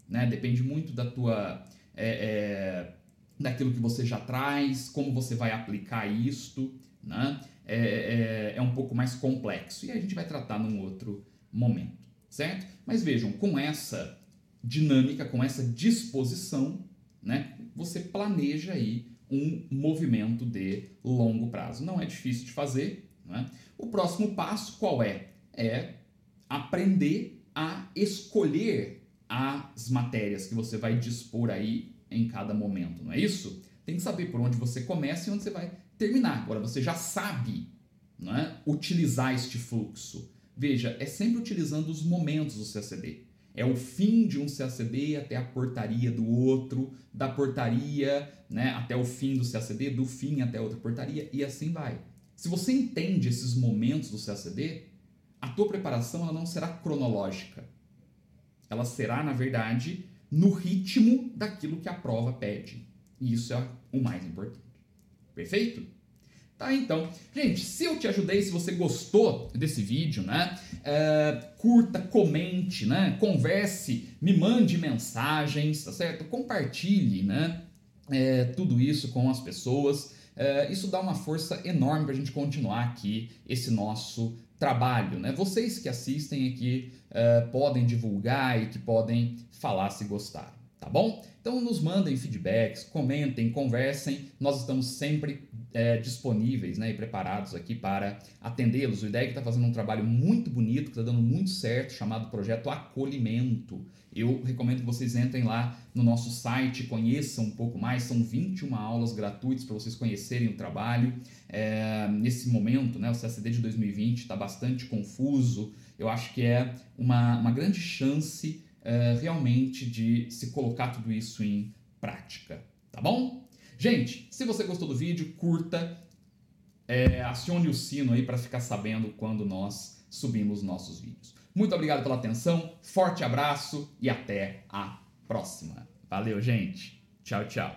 né? 0.08 0.26
Depende 0.26 0.62
muito 0.62 0.92
da 0.92 1.08
tua 1.08 1.64
é, 1.98 2.08
é, 2.08 2.94
daquilo 3.38 3.72
que 3.72 3.80
você 3.80 4.06
já 4.06 4.20
traz, 4.20 4.88
como 4.88 5.12
você 5.12 5.34
vai 5.34 5.50
aplicar 5.50 6.06
isto, 6.06 6.72
né? 7.02 7.40
É, 7.66 7.76
é, 7.76 8.54
é, 8.56 8.62
um 8.62 8.72
pouco 8.74 8.94
mais 8.94 9.14
complexo 9.14 9.84
e 9.84 9.90
a 9.90 10.00
gente 10.00 10.14
vai 10.14 10.26
tratar 10.26 10.58
num 10.58 10.80
outro 10.80 11.26
momento, 11.52 11.98
certo? 12.30 12.66
Mas 12.86 13.02
vejam, 13.02 13.30
com 13.32 13.58
essa 13.58 14.18
dinâmica, 14.64 15.26
com 15.26 15.44
essa 15.44 15.62
disposição, 15.62 16.84
né? 17.22 17.58
Você 17.76 18.00
planeja 18.00 18.72
aí 18.72 19.08
um 19.30 19.66
movimento 19.70 20.46
de 20.46 20.90
longo 21.04 21.50
prazo. 21.50 21.84
Não 21.84 22.00
é 22.00 22.06
difícil 22.06 22.46
de 22.46 22.52
fazer, 22.52 23.10
né? 23.26 23.50
O 23.76 23.88
próximo 23.88 24.34
passo 24.34 24.78
qual 24.78 25.02
é? 25.02 25.28
É 25.52 25.94
aprender 26.48 27.44
a 27.54 27.90
escolher 27.94 28.97
as 29.28 29.90
matérias 29.90 30.46
que 30.46 30.54
você 30.54 30.76
vai 30.76 30.98
dispor 30.98 31.50
aí 31.50 31.94
em 32.10 32.28
cada 32.28 32.54
momento, 32.54 33.04
não 33.04 33.12
é 33.12 33.20
isso? 33.20 33.62
Tem 33.84 33.96
que 33.96 34.02
saber 34.02 34.26
por 34.26 34.40
onde 34.40 34.56
você 34.56 34.82
começa 34.82 35.28
e 35.28 35.32
onde 35.32 35.42
você 35.42 35.50
vai 35.50 35.70
terminar. 35.96 36.42
Agora 36.42 36.60
você 36.60 36.80
já 36.80 36.94
sabe 36.94 37.68
não 38.18 38.34
é, 38.34 38.60
utilizar 38.66 39.34
este 39.34 39.58
fluxo. 39.58 40.30
Veja, 40.56 40.96
é 40.98 41.06
sempre 41.06 41.38
utilizando 41.38 41.88
os 41.88 42.02
momentos 42.02 42.56
do 42.56 42.72
CACD. 42.72 43.28
É 43.54 43.64
o 43.64 43.76
fim 43.76 44.26
de 44.26 44.38
um 44.38 44.46
CACD 44.46 45.16
até 45.16 45.36
a 45.36 45.44
portaria 45.44 46.10
do 46.10 46.26
outro, 46.26 46.92
da 47.12 47.28
portaria 47.28 48.32
né, 48.50 48.70
até 48.70 48.96
o 48.96 49.04
fim 49.04 49.36
do 49.36 49.48
CACD, 49.48 49.90
do 49.90 50.04
fim 50.04 50.40
até 50.40 50.60
outra 50.60 50.78
portaria 50.78 51.28
e 51.32 51.44
assim 51.44 51.72
vai. 51.72 52.00
Se 52.34 52.48
você 52.48 52.72
entende 52.72 53.28
esses 53.28 53.54
momentos 53.54 54.10
do 54.10 54.24
CACD, 54.24 54.84
a 55.40 55.48
tua 55.48 55.68
preparação 55.68 56.22
ela 56.22 56.32
não 56.32 56.46
será 56.46 56.68
cronológica. 56.68 57.64
Ela 58.70 58.84
será, 58.84 59.22
na 59.22 59.32
verdade, 59.32 60.04
no 60.30 60.52
ritmo 60.52 61.32
daquilo 61.34 61.80
que 61.80 61.88
a 61.88 61.94
prova 61.94 62.32
pede. 62.32 62.86
E 63.20 63.32
isso 63.32 63.52
é 63.52 63.68
o 63.92 64.00
mais 64.00 64.24
importante. 64.24 64.64
Perfeito? 65.34 65.82
Tá, 66.58 66.74
então. 66.74 67.08
Gente, 67.32 67.60
se 67.60 67.84
eu 67.84 67.98
te 67.98 68.08
ajudei, 68.08 68.42
se 68.42 68.50
você 68.50 68.72
gostou 68.72 69.48
desse 69.54 69.80
vídeo, 69.80 70.24
né? 70.24 70.58
É, 70.82 71.40
curta, 71.56 72.00
comente, 72.00 72.84
né? 72.84 73.16
Converse, 73.20 74.08
me 74.20 74.36
mande 74.36 74.76
mensagens, 74.76 75.84
tá 75.84 75.92
certo? 75.92 76.24
Compartilhe, 76.24 77.22
né? 77.22 77.62
É, 78.10 78.44
tudo 78.44 78.80
isso 78.80 79.08
com 79.12 79.30
as 79.30 79.40
pessoas. 79.40 80.14
É, 80.34 80.70
isso 80.70 80.88
dá 80.88 81.00
uma 81.00 81.14
força 81.14 81.62
enorme 81.64 82.04
para 82.06 82.14
a 82.14 82.16
gente 82.16 82.32
continuar 82.32 82.84
aqui 82.84 83.30
esse 83.48 83.70
nosso 83.70 84.36
trabalho, 84.58 85.18
né? 85.18 85.32
Vocês 85.32 85.78
que 85.78 85.88
assistem 85.88 86.52
aqui 86.52 86.92
uh, 87.10 87.50
podem 87.50 87.86
divulgar 87.86 88.60
e 88.60 88.66
que 88.66 88.78
podem 88.78 89.36
falar 89.52 89.90
se 89.90 90.04
gostaram. 90.04 90.57
Tá 90.80 90.88
bom? 90.88 91.24
Então 91.40 91.60
nos 91.60 91.80
mandem 91.80 92.16
feedbacks, 92.16 92.84
comentem, 92.84 93.50
conversem, 93.50 94.26
nós 94.38 94.60
estamos 94.60 94.86
sempre 94.86 95.48
é, 95.72 95.96
disponíveis 95.96 96.78
né, 96.78 96.90
e 96.90 96.94
preparados 96.94 97.54
aqui 97.54 97.74
para 97.74 98.18
atendê-los. 98.40 99.02
O 99.02 99.06
IDEG 99.06 99.30
está 99.30 99.42
fazendo 99.42 99.66
um 99.66 99.72
trabalho 99.72 100.04
muito 100.04 100.50
bonito, 100.50 100.84
que 100.84 100.98
está 100.98 101.02
dando 101.02 101.22
muito 101.22 101.50
certo, 101.50 101.92
chamado 101.92 102.30
Projeto 102.30 102.70
Acolhimento. 102.70 103.84
Eu 104.14 104.42
recomendo 104.42 104.80
que 104.80 104.86
vocês 104.86 105.14
entrem 105.14 105.44
lá 105.44 105.78
no 105.94 106.02
nosso 106.02 106.30
site, 106.30 106.84
conheçam 106.84 107.44
um 107.44 107.50
pouco 107.50 107.78
mais. 107.78 108.04
São 108.04 108.22
21 108.22 108.74
aulas 108.74 109.12
gratuitas 109.12 109.64
para 109.64 109.74
vocês 109.74 109.94
conhecerem 109.94 110.48
o 110.48 110.56
trabalho. 110.56 111.14
É, 111.48 112.08
nesse 112.08 112.48
momento, 112.48 112.98
né, 112.98 113.10
o 113.10 113.14
CSD 113.14 113.50
de 113.50 113.60
2020 113.60 114.18
está 114.18 114.34
bastante 114.34 114.86
confuso. 114.86 115.72
Eu 115.98 116.08
acho 116.08 116.32
que 116.34 116.42
é 116.42 116.74
uma, 116.96 117.38
uma 117.38 117.50
grande 117.50 117.78
chance 117.78 118.64
é, 118.88 119.12
realmente 119.20 119.84
de 119.84 120.30
se 120.30 120.50
colocar 120.50 120.88
tudo 120.88 121.12
isso 121.12 121.44
em 121.44 121.74
prática. 122.00 122.64
Tá 122.90 123.02
bom? 123.02 123.46
Gente, 123.76 124.26
se 124.30 124.46
você 124.46 124.64
gostou 124.64 124.88
do 124.88 124.96
vídeo, 124.96 125.34
curta, 125.36 126.02
é, 126.88 127.20
acione 127.20 127.68
o 127.68 127.74
sino 127.74 128.14
aí 128.14 128.22
para 128.22 128.38
ficar 128.38 128.60
sabendo 128.60 129.10
quando 129.10 129.44
nós 129.44 130.02
subimos 130.08 130.62
nossos 130.62 131.00
vídeos. 131.00 131.34
Muito 131.54 131.74
obrigado 131.74 132.02
pela 132.02 132.14
atenção, 132.14 132.72
forte 132.80 133.22
abraço 133.22 133.94
e 134.00 134.08
até 134.08 134.64
a 134.70 135.02
próxima. 135.26 135.86
Valeu, 136.08 136.40
gente. 136.40 137.04
Tchau, 137.22 137.46
tchau. 137.46 137.76